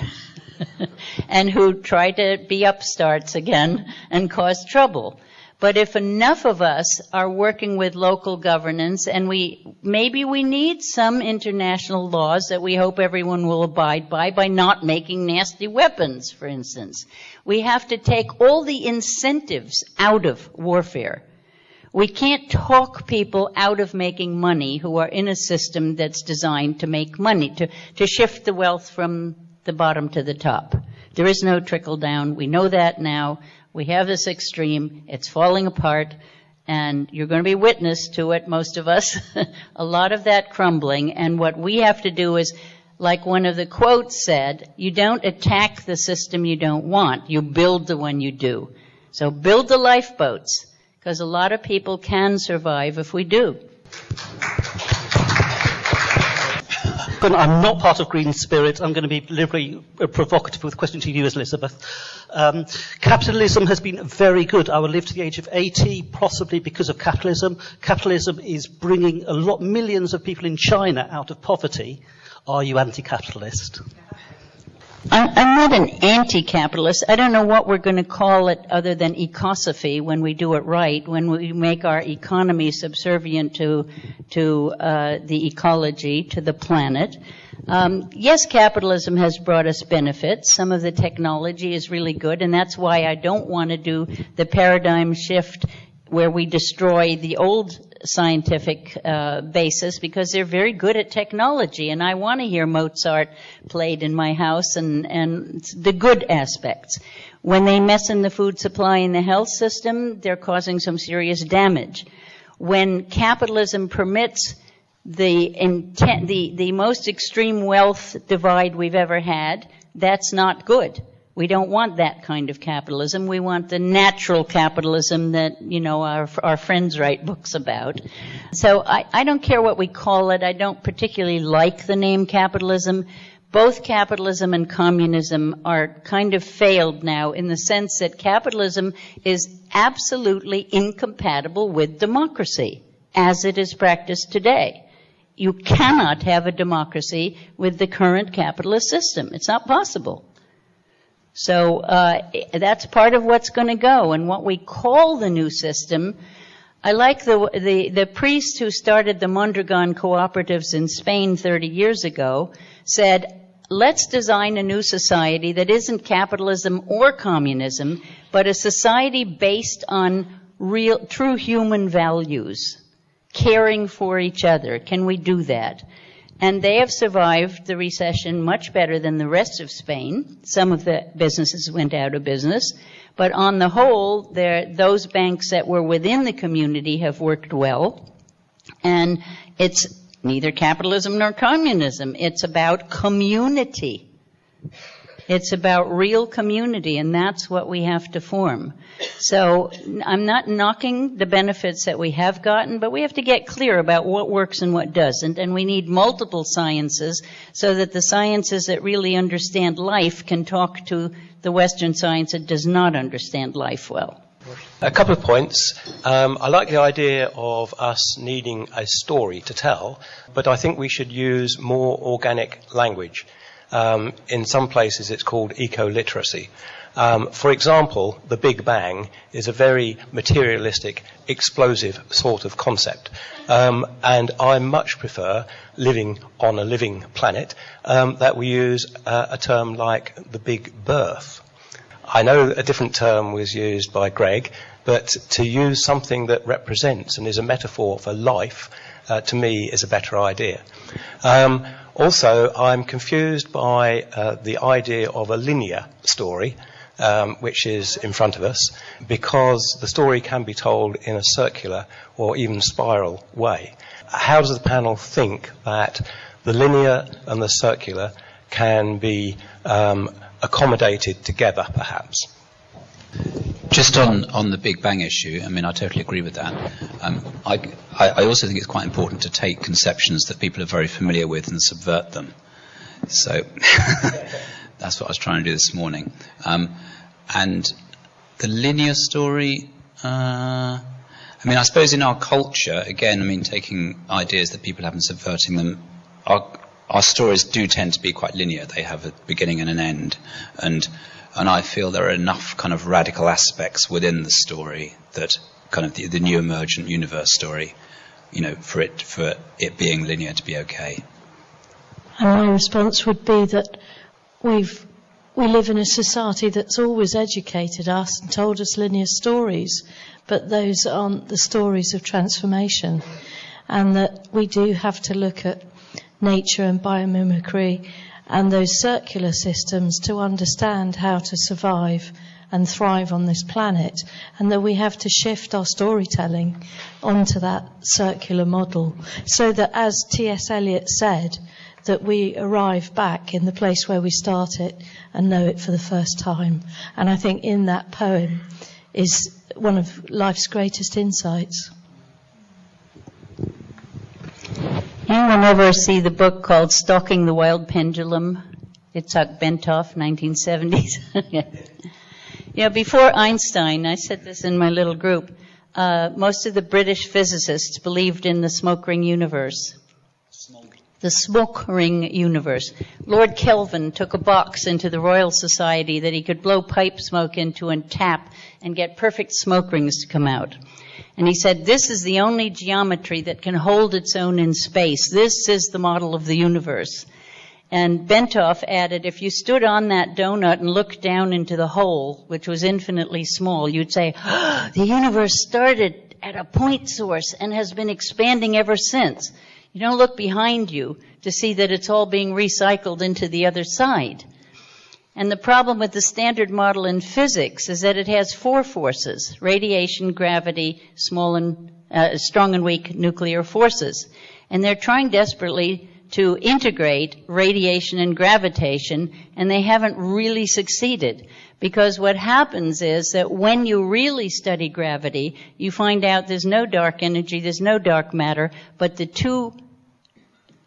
and 1.30 1.50
who 1.50 1.74
try 1.74 2.12
to 2.12 2.38
be 2.48 2.64
upstarts 2.64 3.36
again 3.36 3.94
and 4.10 4.32
cause 4.32 4.64
trouble. 4.66 5.20
But 5.60 5.78
if 5.78 5.96
enough 5.96 6.46
of 6.46 6.62
us 6.62 7.02
are 7.14 7.30
working 7.30 7.78
with 7.78 7.96
local 7.96 8.36
governance 8.36 9.08
and 9.08 9.30
we, 9.30 9.66
maybe 9.82 10.26
we 10.26 10.44
need 10.44 10.82
some 10.82 11.22
international 11.22 12.10
laws 12.10 12.48
that 12.50 12.62
we 12.62 12.76
hope 12.76 13.00
everyone 13.00 13.48
will 13.48 13.64
abide 13.64 14.10
by 14.10 14.32
by 14.32 14.48
not 14.48 14.84
making 14.84 15.26
nasty 15.26 15.68
weapons, 15.68 16.30
for 16.30 16.46
instance. 16.46 17.06
We 17.46 17.62
have 17.62 17.88
to 17.88 17.98
take 17.98 18.42
all 18.42 18.66
the 18.66 18.86
incentives 18.86 19.86
out 19.98 20.26
of 20.26 20.50
warfare. 20.54 21.24
We 21.94 22.10
can't 22.10 22.52
talk 22.52 23.08
people 23.08 23.54
out 23.56 23.80
of 23.80 23.94
making 23.94 24.38
money 24.38 24.76
who 24.76 24.98
are 24.98 25.08
in 25.08 25.30
a 25.30 25.36
system 25.38 25.96
that's 25.96 26.24
designed 26.24 26.82
to 26.82 26.88
make 26.88 27.18
money, 27.18 27.52
to, 27.56 27.70
to 27.96 28.06
shift 28.06 28.44
the 28.44 28.54
wealth 28.54 28.90
from 28.90 29.38
the 29.64 29.72
bottom 29.72 30.10
to 30.10 30.22
the 30.22 30.34
top. 30.34 30.76
There 31.14 31.26
is 31.26 31.44
no 31.44 31.62
trickle 31.62 31.96
down. 31.96 32.36
We 32.36 32.48
know 32.48 32.68
that 32.68 33.00
now. 33.00 33.40
We 33.76 33.84
have 33.86 34.08
this 34.08 34.26
extreme. 34.26 35.04
It's 35.10 35.28
falling 35.28 35.68
apart 35.68 36.16
and 36.66 37.10
you're 37.12 37.28
going 37.28 37.42
to 37.42 37.44
be 37.44 37.56
witness 37.56 38.08
to 38.16 38.32
it, 38.32 38.48
most 38.48 38.78
of 38.78 38.88
us, 38.88 39.20
a 39.76 39.84
lot 39.84 40.14
of 40.14 40.24
that 40.24 40.50
crumbling. 40.50 41.12
And 41.12 41.38
what 41.38 41.58
we 41.58 41.80
have 41.80 42.02
to 42.04 42.10
do 42.10 42.38
is, 42.38 42.54
like 43.00 43.26
one 43.26 43.46
of 43.46 43.58
the 43.58 43.66
quotes 43.66 44.24
said, 44.24 44.74
you 44.78 44.92
don't 44.92 45.26
attack 45.26 45.84
the 45.84 45.98
system 45.98 46.46
you 46.46 46.56
don't 46.56 46.86
want, 46.86 47.30
you 47.30 47.42
build 47.42 47.88
the 47.88 47.98
one 47.98 48.22
you 48.22 48.32
do. 48.32 48.74
So 49.12 49.30
build 49.30 49.68
the 49.68 49.78
lifeboats, 49.78 50.68
because 50.98 51.20
a 51.20 51.26
lot 51.26 51.52
of 51.52 51.62
people 51.62 51.98
can 51.98 52.40
survive 52.40 52.98
if 52.98 53.14
we 53.14 53.26
do. 53.26 53.58
I'm 57.24 57.62
not 57.62 57.80
part 57.80 58.00
of 58.00 58.10
Green 58.10 58.34
Spirit. 58.34 58.82
I'm 58.82 58.94
going 58.94 59.04
to 59.04 59.10
be 59.10 59.20
deliberately 59.22 59.84
provocative 60.12 60.64
with 60.64 60.74
a 60.74 60.78
question 60.78 61.00
to 61.02 61.12
you, 61.12 61.26
Elizabeth. 61.26 62.28
Um, 62.30 62.66
capitalism 63.00 63.68
has 63.68 63.80
been 63.80 64.04
very 64.08 64.46
good. 64.46 64.70
I 64.70 64.80
will 64.80 64.90
live 64.90 65.06
to 65.08 65.14
the 65.14 65.22
age 65.22 65.38
of 65.38 65.48
80, 65.52 66.04
possibly 66.04 66.60
because 66.60 66.90
of 66.90 66.98
capitalism. 66.98 67.58
Capitalism 67.82 68.40
is 68.40 68.68
bringing 68.68 69.26
a 69.26 69.34
lot, 69.34 69.62
millions 69.62 70.14
of 70.14 70.24
people 70.24 70.46
in 70.46 70.58
China 70.58 71.08
out 71.12 71.32
of 71.32 71.42
poverty. 71.42 72.02
Are 72.48 72.64
you 72.64 72.78
anti-capitalist? 72.78 73.82
I'm 75.12 75.56
not 75.56 75.74
an 75.74 75.90
anti-capitalist. 76.04 77.06
I 77.08 77.16
don't 77.16 77.32
know 77.32 77.46
what 77.46 77.68
we're 77.68 77.78
going 77.78 77.98
to 77.98 78.04
call 78.04 78.48
it 78.48 78.66
other 78.70 78.96
than 78.96 79.16
ecosophy 79.16 80.02
when 80.02 80.22
we 80.22 80.34
do 80.34 80.56
it 80.56 80.66
right, 80.66 81.08
when 81.08 81.30
we 81.30 81.54
make 81.54 81.86
our 81.86 82.02
economy 82.02 82.72
subservient 82.72 83.56
to 83.56 83.88
to 84.32 84.74
uh, 84.80 85.20
the 85.24 85.48
ecology, 85.48 86.24
to 86.24 86.42
the 86.42 86.54
planet. 86.54 87.16
Um, 87.68 88.10
yes, 88.14 88.46
capitalism 88.46 89.16
has 89.18 89.38
brought 89.38 89.68
us 89.68 89.84
benefits. 89.84 90.54
Some 90.54 90.72
of 90.72 90.82
the 90.82 90.92
technology 90.92 91.74
is 91.74 91.90
really 91.90 92.14
good, 92.14 92.42
and 92.42 92.54
that's 92.54 92.78
why 92.78 93.06
I 93.06 93.16
don't 93.16 93.48
want 93.48 93.70
to 93.70 93.78
do 93.78 94.08
the 94.36 94.46
paradigm 94.46 95.14
shift 95.14 95.66
where 96.10 96.30
we 96.30 96.46
destroy 96.46 97.16
the 97.16 97.38
old 97.38 97.72
scientific 98.04 98.98
uh, 99.06 99.42
basis 99.42 100.00
because 100.00 100.32
they're 100.32 100.46
very 100.46 100.74
good 100.74 100.98
at 100.98 101.12
technology, 101.12 101.90
and 101.90 102.04
I 102.04 102.16
want 102.16 102.42
to 102.42 102.48
hear 102.48 102.66
Mozart 102.66 103.30
played 103.70 104.04
in 104.04 104.14
my 104.14 104.34
house 104.34 104.76
and 104.76 105.10
and 105.10 105.64
the 105.78 105.94
good 105.94 106.24
aspects. 106.24 107.00
When 107.42 107.66
they 107.66 107.80
mess 107.80 108.10
in 108.10 108.22
the 108.22 108.30
food 108.30 108.60
supply 108.60 108.98
and 108.98 109.14
the 109.14 109.22
health 109.22 109.50
system, 109.50 110.20
they're 110.20 110.36
causing 110.36 110.80
some 110.80 110.98
serious 110.98 111.44
damage. 111.44 112.06
When 112.58 113.06
capitalism 113.06 113.90
permits 113.90 114.56
the 115.06 115.58
intent, 115.58 116.28
the 116.28 116.54
the 116.56 116.72
most 116.72 117.08
extreme 117.08 117.66
wealth 117.66 118.16
divide 118.28 118.76
we've 118.76 118.96
ever 118.96 119.20
had, 119.20 119.68
that's 119.94 120.34
not 120.34 120.66
good 120.66 121.02
we 121.36 121.48
don't 121.48 121.70
want 121.70 121.98
that 121.98 122.24
kind 122.24 122.50
of 122.50 122.62
capitalism. 122.62 123.28
We 123.28 123.42
want 123.42 123.68
the 123.68 123.78
natural 123.78 124.46
capitalism 124.46 125.34
that, 125.34 125.62
you 125.62 125.82
know, 125.82 126.02
our, 126.02 126.30
our 126.42 126.56
friends 126.56 126.98
write 126.98 127.26
books 127.26 127.56
about. 127.56 128.00
So 128.54 128.82
I, 128.82 129.06
I 129.12 129.26
don't 129.26 129.42
care 129.42 129.62
what 129.62 129.78
we 129.78 129.88
call 129.88 130.32
it. 130.32 130.44
I 130.44 130.54
don't 130.54 130.82
particularly 130.82 131.40
like 131.40 131.86
the 131.86 131.98
name 131.98 132.26
capitalism. 132.26 133.08
Both 133.52 133.84
capitalism 133.84 134.54
and 134.54 134.70
communism 134.70 135.62
are 135.66 135.90
kind 136.06 136.36
of 136.36 136.44
failed 136.44 137.04
now 137.04 137.34
in 137.34 137.50
the 137.50 137.58
sense 137.58 138.00
that 138.00 138.18
capitalism 138.18 138.94
is 139.26 139.50
absolutely 139.74 140.66
incompatible 140.72 141.70
with 141.70 142.00
democracy 142.00 142.82
as 143.14 143.44
it 143.44 143.58
is 143.58 143.74
practiced 143.74 144.32
today. 144.32 144.86
You 145.36 145.52
cannot 145.52 146.24
have 146.24 146.48
a 146.48 146.52
democracy 146.54 147.38
with 147.58 147.78
the 147.78 147.88
current 147.88 148.32
capitalist 148.32 148.90
system. 148.90 149.32
It's 149.34 149.50
not 149.50 149.68
possible. 149.68 150.24
So 151.38 151.80
uh, 151.82 152.22
that's 152.54 152.86
part 152.86 153.14
of 153.14 153.26
what's 153.26 153.50
going 153.50 153.68
to 153.68 153.76
go. 153.76 154.14
And 154.14 154.30
what 154.30 154.46
we 154.46 154.56
call 154.56 155.18
the 155.18 155.30
new 155.30 155.50
system, 155.50 156.18
I 156.82 156.94
like 156.94 157.26
the, 157.26 157.50
the, 157.54 157.90
the 157.90 158.06
priest 158.06 158.58
who 158.58 158.72
started 158.72 159.20
the 159.20 159.28
Mondragon 159.28 159.96
cooperatives 159.96 160.74
in 160.74 160.88
Spain 160.88 161.36
30 161.36 161.68
years 161.68 162.06
ago 162.06 162.54
said, 162.86 163.50
let's 163.70 164.08
design 164.08 164.56
a 164.56 164.64
new 164.64 164.82
society 164.82 165.52
that 165.52 165.70
isn't 165.70 166.06
capitalism 166.06 166.84
or 166.88 167.12
communism, 167.12 168.02
but 168.32 168.48
a 168.48 168.54
society 168.54 169.26
based 169.26 169.84
on 169.90 170.40
real, 170.58 171.06
true 171.06 171.36
human 171.36 171.90
values, 171.90 172.82
caring 173.34 173.90
for 173.90 174.20
each 174.20 174.46
other. 174.46 174.80
Can 174.80 175.06
we 175.06 175.18
do 175.18 175.44
that? 175.44 175.84
And 176.42 176.62
they 176.62 176.78
have 176.78 176.92
survived 176.92 177.66
the 177.66 177.78
recession 177.78 178.42
much 178.42 178.74
better 178.74 179.00
than 179.00 179.18
the 179.18 179.28
rest 179.28 179.62
of 179.62 179.72
Spain. 179.72 180.40
Some 180.44 180.74
of 180.74 180.84
the 180.84 181.06
businesses 181.16 181.72
went 181.72 181.94
out 181.94 182.14
of 182.14 182.24
business. 182.24 182.74
But 183.16 183.32
on 183.32 183.60
the 183.60 183.70
whole, 183.70 184.24
those 184.34 185.08
banks 185.08 185.52
that 185.52 185.68
were 185.68 185.82
within 185.82 186.26
the 186.26 186.34
community 186.34 186.98
have 186.98 187.22
worked 187.22 187.54
well. 187.54 188.14
And 188.84 189.24
it's 189.58 189.88
neither 190.24 190.52
capitalism 190.52 191.18
nor 191.18 191.32
communism. 191.32 192.16
It's 192.18 192.44
about 192.44 192.90
community. 192.90 194.10
It's 195.28 195.54
about 195.54 195.92
real 195.92 196.28
community, 196.28 197.00
and 197.00 197.14
that's 197.14 197.50
what 197.50 197.68
we 197.68 197.84
have 197.84 198.12
to 198.12 198.22
form. 198.22 198.74
So 199.18 199.72
I'm 200.06 200.26
not 200.26 200.48
knocking 200.48 201.18
the 201.18 201.26
benefits 201.26 201.86
that 201.86 201.98
we 201.98 202.12
have 202.12 202.44
gotten, 202.44 202.78
but 202.78 202.92
we 202.92 203.02
have 203.02 203.14
to 203.14 203.24
get 203.24 203.48
clear 203.48 203.80
about 203.80 204.06
what 204.06 204.30
works 204.30 204.62
and 204.62 204.72
what 204.72 204.94
doesn't, 204.94 205.40
and 205.40 205.54
we 205.54 205.66
need 205.66 205.88
multiple 205.88 206.44
sciences 206.46 207.24
so 207.54 207.74
that 207.74 207.92
the 207.92 208.02
sciences 208.02 208.66
that 208.66 208.84
really 208.84 209.16
understand 209.16 209.80
life 209.80 210.26
can 210.28 210.46
talk 210.46 210.86
to 210.88 211.12
the 211.42 211.52
Western 211.52 211.96
science 211.96 212.34
that 212.34 212.46
does 212.46 212.68
not 212.68 212.96
understand 212.96 213.56
life 213.56 213.90
well. 213.90 214.22
A 214.82 214.92
couple 214.92 215.14
of 215.14 215.22
points. 215.22 215.74
Um, 216.04 216.38
I 216.40 216.50
like 216.50 216.70
the 216.70 216.78
idea 216.78 217.32
of 217.36 217.74
us 217.80 218.20
needing 218.20 218.68
a 218.76 218.86
story 218.86 219.42
to 219.42 219.56
tell, 219.56 220.00
but 220.36 220.48
I 220.48 220.56
think 220.56 220.78
we 220.78 220.88
should 220.88 221.12
use 221.12 221.58
more 221.60 221.98
organic 221.98 222.74
language. 222.74 223.26
Um, 223.72 224.14
in 224.28 224.46
some 224.46 224.68
places, 224.68 225.12
it's 225.12 225.24
called 225.24 225.54
eco 225.58 225.90
literacy. 225.90 226.50
Um, 226.96 227.32
for 227.32 227.52
example, 227.52 228.22
the 228.28 228.38
Big 228.38 228.64
Bang 228.64 229.10
is 229.34 229.48
a 229.48 229.52
very 229.52 229.98
materialistic, 230.14 231.04
explosive 231.28 232.02
sort 232.10 232.46
of 232.46 232.56
concept. 232.56 233.10
Um, 233.50 233.86
and 234.02 234.32
I 234.40 234.60
much 234.60 234.98
prefer 235.00 235.46
living 235.76 236.20
on 236.40 236.58
a 236.58 236.64
living 236.64 237.02
planet 237.14 237.54
um, 237.84 238.16
that 238.18 238.38
we 238.38 238.48
use 238.48 238.86
uh, 239.06 239.28
a 239.30 239.38
term 239.38 239.74
like 239.74 240.16
the 240.32 240.40
Big 240.40 240.72
Birth. 240.86 241.42
I 242.08 242.22
know 242.24 242.52
a 242.52 242.64
different 242.64 242.96
term 242.96 243.34
was 243.34 243.54
used 243.54 243.92
by 243.92 244.10
Greg, 244.10 244.52
but 244.86 245.08
to 245.32 245.44
use 245.44 245.84
something 245.84 246.28
that 246.28 246.46
represents 246.48 247.18
and 247.18 247.28
is 247.28 247.40
a 247.40 247.44
metaphor 247.44 248.00
for 248.00 248.14
life, 248.14 248.70
uh, 249.10 249.22
to 249.22 249.36
me, 249.36 249.70
is 249.72 249.84
a 249.84 249.88
better 249.88 250.18
idea. 250.18 250.62
Um, 251.24 251.66
also, 251.96 252.54
I'm 252.54 252.84
confused 252.84 253.54
by 253.54 254.04
uh, 254.04 254.36
the 254.36 254.58
idea 254.58 255.10
of 255.10 255.30
a 255.30 255.38
linear 255.38 255.86
story, 256.02 256.58
um, 257.00 257.36
which 257.36 257.66
is 257.66 257.96
in 257.96 258.12
front 258.12 258.36
of 258.36 258.44
us, 258.44 258.78
because 259.08 259.78
the 259.80 259.88
story 259.88 260.20
can 260.20 260.44
be 260.44 260.54
told 260.54 260.98
in 260.98 261.16
a 261.16 261.24
circular 261.24 261.86
or 262.18 262.36
even 262.36 262.60
spiral 262.60 263.26
way. 263.34 263.76
How 264.08 264.42
does 264.42 264.54
the 264.54 264.60
panel 264.60 264.98
think 264.98 265.50
that 265.64 266.02
the 266.44 266.52
linear 266.52 267.08
and 267.28 267.42
the 267.42 267.48
circular 267.48 268.12
can 268.50 268.98
be 268.98 269.38
um, 269.64 270.10
accommodated 270.42 271.24
together, 271.24 271.66
perhaps? 271.74 272.28
Just 273.76 273.98
on, 273.98 274.52
the 274.52 274.58
Big 274.58 274.82
Bang 274.82 275.02
issue, 275.02 275.42
I 275.44 275.50
mean, 275.50 275.66
I 275.66 275.74
totally 275.74 276.00
agree 276.00 276.22
with 276.22 276.36
that. 276.36 276.72
Um, 277.02 277.22
I, 277.46 278.24
also 278.24 278.48
think 278.48 278.58
it's 278.58 278.66
quite 278.66 278.86
important 278.86 279.24
to 279.24 279.30
take 279.30 279.62
conceptions 279.62 280.28
that 280.28 280.40
people 280.40 280.64
are 280.64 280.66
very 280.66 280.88
familiar 280.88 281.28
with 281.28 281.50
and 281.50 281.62
subvert 281.62 282.14
them. 282.14 282.34
So 283.10 283.34
that's 284.78 285.02
what 285.02 285.08
I 285.08 285.10
was 285.10 285.18
trying 285.18 285.44
to 285.44 285.50
do 285.50 285.52
this 285.52 285.74
morning. 285.74 286.14
Um, 286.46 286.74
and 287.36 287.70
the 288.38 288.48
linear 288.48 288.94
story, 288.94 289.70
uh, 290.06 290.80
I 290.80 290.82
mean, 291.44 291.58
I 291.58 291.64
suppose 291.64 291.92
in 291.92 292.02
our 292.02 292.18
culture, 292.18 292.82
again, 292.88 293.22
I 293.22 293.26
mean, 293.26 293.42
taking 293.42 294.00
ideas 294.10 294.52
that 294.52 294.64
people 294.64 294.86
have 294.86 294.94
and 294.94 295.04
subverting 295.04 295.58
them, 295.58 295.84
our, 296.26 296.50
our 296.90 297.02
stories 297.02 297.44
do 297.44 297.68
tend 297.68 297.96
to 297.96 298.02
be 298.02 298.14
quite 298.14 298.36
linear. 298.36 298.64
They 298.64 298.84
have 298.84 299.06
a 299.06 299.12
beginning 299.28 299.60
and 299.60 299.70
an 299.70 299.80
end. 299.82 300.16
And 300.58 300.88
and 301.36 301.50
I 301.50 301.62
feel 301.62 301.92
there 301.92 302.08
are 302.08 302.12
enough 302.12 302.56
kind 302.58 302.74
of 302.74 302.88
radical 302.88 303.28
aspects 303.28 303.90
within 303.90 304.24
the 304.24 304.32
story 304.32 304.96
that 305.14 305.38
kind 305.70 305.86
of 305.86 305.94
the, 305.94 306.08
the 306.08 306.20
new 306.20 306.40
emergent 306.40 306.88
universe 306.88 307.34
story, 307.34 307.76
you 308.32 308.42
know, 308.42 308.56
for 308.56 308.82
it 308.82 309.02
for 309.02 309.36
it 309.60 309.78
being 309.78 310.06
linear 310.06 310.34
to 310.34 310.46
be 310.46 310.58
okay. 310.58 311.04
And 312.20 312.48
my 312.48 312.54
response 312.54 313.06
would 313.06 313.26
be 313.26 313.46
that 313.46 313.78
we've 314.42 314.86
we 315.36 315.48
live 315.48 315.70
in 315.70 315.78
a 315.78 315.86
society 315.86 316.50
that's 316.50 316.80
always 316.80 317.14
educated 317.14 317.90
us 317.90 318.22
and 318.22 318.32
told 318.32 318.62
us 318.62 318.78
linear 318.78 319.06
stories, 319.06 319.84
but 320.28 320.50
those 320.50 320.86
aren't 320.86 321.28
the 321.28 321.38
stories 321.38 321.94
of 321.94 322.04
transformation. 322.04 323.04
And 323.68 323.98
that 323.98 324.30
we 324.32 324.48
do 324.48 324.72
have 324.72 325.02
to 325.04 325.14
look 325.14 325.46
at 325.46 325.62
nature 326.22 326.64
and 326.64 326.82
biomimicry 326.82 327.90
and 328.28 328.52
those 328.52 328.80
circular 328.80 329.32
systems 329.32 330.00
to 330.00 330.18
understand 330.20 330.96
how 330.96 331.20
to 331.20 331.38
survive 331.38 332.12
and 332.52 332.70
thrive 332.70 333.12
on 333.12 333.26
this 333.26 333.44
planet, 333.44 334.02
and 334.40 334.52
that 334.52 334.62
we 334.62 334.76
have 334.76 334.98
to 334.98 335.10
shift 335.10 335.56
our 335.56 335.66
storytelling 335.66 336.64
onto 337.02 337.40
that 337.40 337.68
circular 337.82 338.46
model 338.46 338.96
so 339.26 339.52
that, 339.52 339.72
as 339.74 340.06
T.S. 340.12 340.50
Eliot 340.50 340.88
said, 340.88 341.38
that 341.86 342.04
we 342.04 342.36
arrive 342.38 342.94
back 342.96 343.34
in 343.34 343.46
the 343.46 343.52
place 343.52 343.88
where 343.88 344.02
we 344.02 344.10
start 344.10 344.60
it 344.60 344.76
and 345.14 345.30
know 345.30 345.46
it 345.46 345.60
for 345.60 345.72
the 345.72 345.80
first 345.80 346.20
time. 346.20 346.62
And 346.98 347.10
I 347.10 347.16
think 347.16 347.44
in 347.44 347.66
that 347.66 347.92
poem 347.92 348.42
is 348.94 349.36
one 349.56 349.78
of 349.78 350.10
life's 350.10 350.48
greatest 350.48 350.98
insights. 350.98 351.70
Anyone 355.16 355.46
ever 355.46 355.72
see 355.72 356.02
the 356.02 356.12
book 356.12 356.44
called 356.44 356.74
Stalking 356.74 357.26
the 357.26 357.34
Wild 357.34 357.70
Pendulum? 357.70 358.44
It's 358.94 359.16
Itzhak 359.16 359.40
Bentov, 359.40 359.94
1970s. 359.94 361.32
you 362.54 362.64
know, 362.64 362.70
before 362.70 363.16
Einstein, 363.16 363.86
I 363.86 363.96
said 363.96 364.26
this 364.26 364.44
in 364.44 364.58
my 364.58 364.70
little 364.70 364.94
group, 364.94 365.32
uh, 365.74 366.10
most 366.18 366.46
of 366.48 366.54
the 366.54 366.62
British 366.62 367.08
physicists 367.08 367.80
believed 367.80 368.26
in 368.26 368.42
the 368.42 368.50
smoke 368.50 368.88
ring 368.88 369.04
universe. 369.04 369.80
The 371.00 371.12
smoke 371.12 371.70
ring 371.70 372.14
universe. 372.14 372.74
Lord 373.06 373.38
Kelvin 373.38 373.94
took 373.94 374.16
a 374.16 374.18
box 374.18 374.68
into 374.68 374.90
the 374.90 375.00
Royal 375.00 375.32
Society 375.32 376.02
that 376.02 376.12
he 376.12 376.24
could 376.24 376.42
blow 376.42 376.62
pipe 376.62 377.00
smoke 377.00 377.38
into 377.38 377.70
and 377.70 377.90
tap 377.90 378.34
and 378.62 378.76
get 378.76 378.98
perfect 378.98 379.32
smoke 379.32 379.72
rings 379.72 380.02
to 380.02 380.12
come 380.12 380.28
out. 380.28 380.58
And 381.18 381.28
he 381.28 381.34
said, 381.34 381.66
this 381.66 381.90
is 381.90 382.04
the 382.04 382.20
only 382.20 382.50
geometry 382.50 383.22
that 383.22 383.42
can 383.42 383.56
hold 383.56 383.96
its 383.96 384.16
own 384.16 384.38
in 384.38 384.54
space. 384.54 385.10
This 385.10 385.48
is 385.48 385.70
the 385.72 385.80
model 385.80 386.14
of 386.14 386.26
the 386.26 386.36
universe. 386.36 387.06
And 387.72 388.08
Bentov 388.08 388.64
added, 388.68 389.06
if 389.06 389.22
you 389.22 389.30
stood 389.30 389.64
on 389.64 389.88
that 389.88 390.16
donut 390.16 390.60
and 390.60 390.70
looked 390.70 391.02
down 391.02 391.34
into 391.34 391.56
the 391.56 391.68
hole, 391.68 392.26
which 392.28 392.48
was 392.48 392.64
infinitely 392.64 393.24
small, 393.24 393.68
you'd 393.68 393.92
say, 393.92 394.14
oh, 394.24 394.70
the 394.74 394.86
universe 394.86 395.42
started 395.48 396.16
at 396.22 396.36
a 396.36 396.44
point 396.44 396.90
source 396.90 397.34
and 397.34 397.54
has 397.54 397.74
been 397.74 397.90
expanding 397.90 398.58
ever 398.58 398.78
since. 398.78 399.32
You 399.74 399.82
don't 399.82 399.98
look 399.98 400.16
behind 400.18 400.70
you 400.70 400.98
to 401.24 401.32
see 401.32 401.54
that 401.56 401.72
it's 401.72 401.90
all 401.90 402.06
being 402.06 402.34
recycled 402.34 403.02
into 403.02 403.28
the 403.28 403.46
other 403.46 403.64
side. 403.64 404.24
And 405.16 405.32
the 405.32 405.38
problem 405.38 405.80
with 405.80 405.94
the 405.94 406.02
standard 406.02 406.50
model 406.50 406.86
in 406.86 407.00
physics 407.00 407.70
is 407.70 407.82
that 407.82 407.96
it 407.96 408.08
has 408.08 408.34
four 408.34 408.64
forces 408.64 409.38
radiation, 409.42 410.12
gravity, 410.12 410.82
small 410.96 411.36
and, 411.36 411.72
uh, 411.90 412.18
strong 412.18 412.54
and 412.54 412.66
weak 412.66 412.94
nuclear 412.94 413.44
forces. 413.44 414.10
And 414.50 414.64
they're 414.64 414.76
trying 414.76 415.10
desperately 415.10 415.90
to 416.12 416.38
integrate 416.40 417.24
radiation 417.28 418.00
and 418.00 418.16
gravitation, 418.16 419.12
and 419.36 419.50
they 419.50 419.62
haven't 419.62 419.98
really 419.98 420.46
succeeded. 420.46 421.28
Because 421.60 421.98
what 422.00 422.16
happens 422.16 422.82
is 422.82 423.12
that 423.14 423.32
when 423.32 423.66
you 423.66 423.88
really 423.88 424.30
study 424.30 424.70
gravity, 424.70 425.38
you 425.58 425.72
find 425.72 426.04
out 426.04 426.28
there's 426.28 426.46
no 426.46 426.66
dark 426.66 427.02
energy, 427.02 427.40
there's 427.40 427.62
no 427.62 427.80
dark 427.80 428.14
matter, 428.14 428.52
but 428.78 428.98
the 428.98 429.06
two 429.06 429.54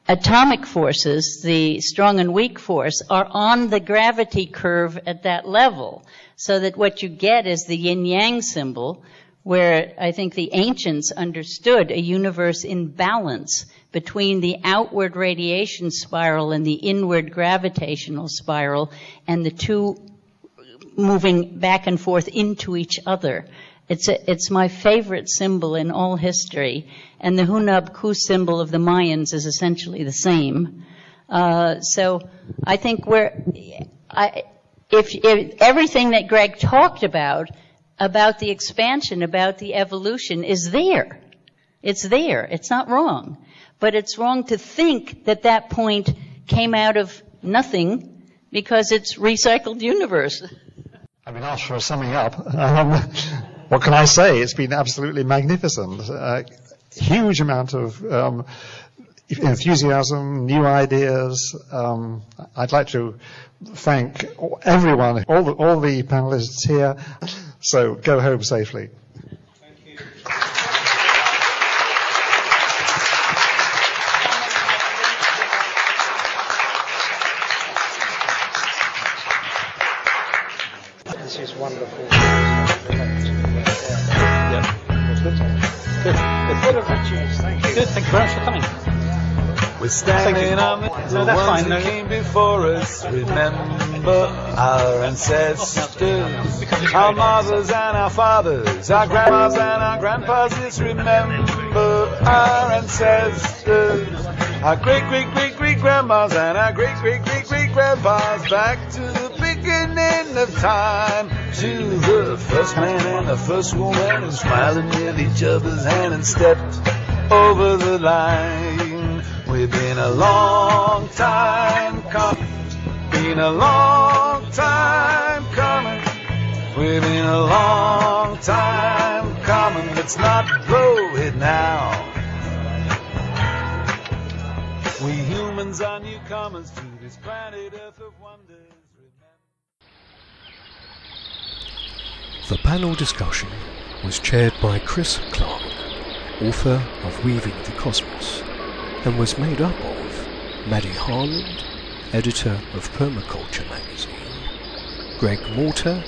atomic 0.09 0.65
forces, 0.65 1.43
the 1.45 1.81
strong 1.81 2.19
and 2.19 2.33
weak 2.33 2.59
force, 2.59 3.03
are 3.11 3.29
on 3.31 3.69
the 3.69 3.81
gravity 3.81 4.47
curve 4.47 4.99
at 5.07 5.25
that 5.25 5.47
level. 5.47 6.05
So 6.37 6.61
that 6.61 6.77
what 6.77 7.03
you 7.03 7.09
get 7.09 7.47
is 7.47 7.67
the 7.67 7.77
yin 7.77 8.07
yang 8.07 8.41
symbol, 8.41 9.05
where 9.43 9.93
I 10.01 10.13
think 10.13 10.35
the 10.35 10.51
ancients 10.53 11.13
understood 11.13 11.91
a 11.91 12.01
universe 12.01 12.65
in 12.65 12.89
balance 12.89 13.67
between 13.93 14.41
the 14.41 14.57
outward 14.65 15.17
radiation 15.17 15.91
spiral 15.91 16.53
and 16.53 16.67
the 16.67 16.75
inward 16.75 17.33
gravitational 17.33 18.29
spiral, 18.29 18.91
and 19.27 19.45
the 19.45 19.51
two 19.51 19.97
moving 20.97 21.59
back 21.59 21.87
and 21.87 22.01
forth 22.01 22.29
into 22.29 22.77
each 22.77 22.99
other. 23.07 23.47
It's, 23.89 24.09
a, 24.09 24.31
it's 24.31 24.51
my 24.51 24.69
favorite 24.69 25.29
symbol 25.31 25.75
in 25.75 25.91
all 25.91 26.17
history, 26.17 26.89
and 27.21 27.39
the 27.39 27.45
Hunab 27.45 27.95
Ku 27.95 28.13
symbol 28.13 28.61
of 28.61 28.71
the 28.71 28.79
Mayans 28.79 29.33
is 29.33 29.47
essentially 29.47 30.05
the 30.05 30.13
same. 30.13 30.85
Uh, 31.29 31.81
so 31.81 32.21
I 32.65 32.77
think 32.77 33.07
we're, 33.07 33.33
I, 34.11 34.45
if, 34.91 35.15
if 35.15 35.61
everything 35.61 36.11
that 36.11 36.29
Greg 36.29 36.59
talked 36.59 37.03
about, 37.03 37.49
about 37.99 38.39
the 38.39 38.51
expansion, 38.51 39.23
about 39.23 39.59
the 39.59 39.75
evolution, 39.75 40.45
is 40.45 40.71
there. 40.71 41.21
It's 41.83 42.03
there. 42.03 42.45
It's 42.45 42.71
not 42.71 42.89
wrong. 42.89 43.39
But 43.81 43.95
it's 43.95 44.19
wrong 44.19 44.45
to 44.45 44.59
think 44.59 45.25
that 45.25 45.43
that 45.43 45.71
point 45.71 46.11
came 46.47 46.75
out 46.75 46.97
of 46.97 47.23
nothing 47.43 48.23
because 48.51 48.93
it's 48.93 49.17
recycled 49.19 49.81
universe. 49.81 50.43
I've 51.27 51.35
been 51.35 51.43
asked 51.43 51.65
for 51.65 51.75
a 51.75 51.81
summing 51.81 52.13
up. 52.13 52.35
Um, 52.55 53.11
what 53.69 53.83
can 53.83 53.95
I 53.95 54.05
say? 54.07 54.41
It's 54.41 54.55
been 54.55 54.73
absolutely 54.73 55.25
magnificent. 55.25 56.09
Uh, 56.09 56.43
huge 56.93 57.41
amount 57.41 57.75
of 57.75 58.05
um, 58.11 58.47
enthusiasm, 59.29 60.47
new 60.47 60.65
ideas. 60.65 61.57
Um, 61.71 62.23
I'd 62.57 62.73
like 62.73 62.89
to 62.89 63.19
thank 63.65 64.25
everyone, 64.63 65.25
all 65.29 65.43
the, 65.43 65.53
all 65.53 65.81
the 65.81 66.03
panelists 66.03 66.67
here. 66.67 66.97
So 67.61 67.95
go 67.95 68.21
home 68.21 68.43
safely. 68.43 68.91
We're 89.89 89.93
standing 89.93 90.59
on 90.59 90.83
the, 90.83 90.89
ones 90.91 91.47
fine, 91.47 91.65
who 91.65 91.71
no. 91.71 91.81
came 91.81 92.09
before 92.09 92.67
us. 92.75 93.07
Remember 93.07 94.27
our 94.55 95.03
ancestors, 95.03 96.93
our 96.93 97.15
mothers 97.15 97.71
and 97.71 97.97
our 97.97 98.11
fathers, 98.11 98.91
our 98.91 99.07
grandmas 99.07 99.55
and 99.55 99.63
our 99.63 99.99
grandpas. 99.99 100.55
Just 100.57 100.81
remember 100.81 102.19
our 102.23 102.73
ancestors, 102.73 104.27
our 104.63 104.77
great 104.77 105.09
great 105.09 105.33
great 105.33 105.57
great 105.57 105.79
grandmas 105.79 106.35
and 106.35 106.59
our 106.59 106.75
great 106.75 106.95
great 106.99 107.25
great 107.25 107.49
great 107.49 107.73
grandpas. 107.73 108.51
Back 108.51 108.91
to 108.91 109.01
the 109.01 109.31
beginning 109.41 110.37
of 110.37 110.55
time, 110.59 111.31
to 111.55 111.97
the 111.97 112.37
first 112.37 112.77
man 112.77 113.07
and 113.21 113.27
the 113.27 113.39
first 113.39 113.75
woman 113.75 114.23
who 114.23 114.33
smiling 114.33 114.89
with 114.89 115.19
each 115.19 115.43
other's 115.43 115.87
hand 115.87 116.13
and 116.13 116.27
stepped 116.27 116.79
over 117.33 117.79
the 117.79 117.99
line. 117.99 118.58
We've 119.49 119.71
been 119.71 119.97
a 119.99 120.11
long 120.11 121.09
time 121.09 122.03
coming. 122.11 122.47
Been 123.11 123.39
a 123.39 123.51
long 123.51 124.51
time 124.53 125.45
coming. 125.53 126.03
We've 126.77 127.01
been 127.01 127.25
a 127.25 127.41
long 127.41 128.39
time 128.39 129.35
coming. 129.43 129.87
Let's 129.97 130.19
not 130.19 130.45
blow 130.67 131.17
it 131.17 131.35
now. 131.37 132.05
We 135.03 135.13
humans 135.13 135.81
are 135.81 135.99
newcomers 135.99 136.71
to 136.73 136.83
this 137.01 137.17
planet 137.17 137.73
Earth 137.73 138.01
of 138.01 138.21
wonders. 138.21 138.57
The 142.51 142.59
panel 142.59 142.95
discussion 142.95 143.49
was 144.05 144.19
chaired 144.19 144.53
by 144.61 144.79
Chris 144.79 145.21
Clark, 145.33 145.63
author 146.43 146.83
of 147.05 147.25
Weaving 147.25 147.55
the 147.65 147.73
Cosmos, 147.73 148.43
and 149.05 149.17
was 149.17 149.39
made 149.39 149.61
up 149.61 149.83
of 149.85 150.29
Maddie 150.65 150.95
Harland, 150.95 151.65
editor 152.13 152.63
of 152.73 152.91
Permaculture 152.93 153.67
magazine, 153.67 154.49
Greg 155.17 155.49
Morter, 155.49 156.07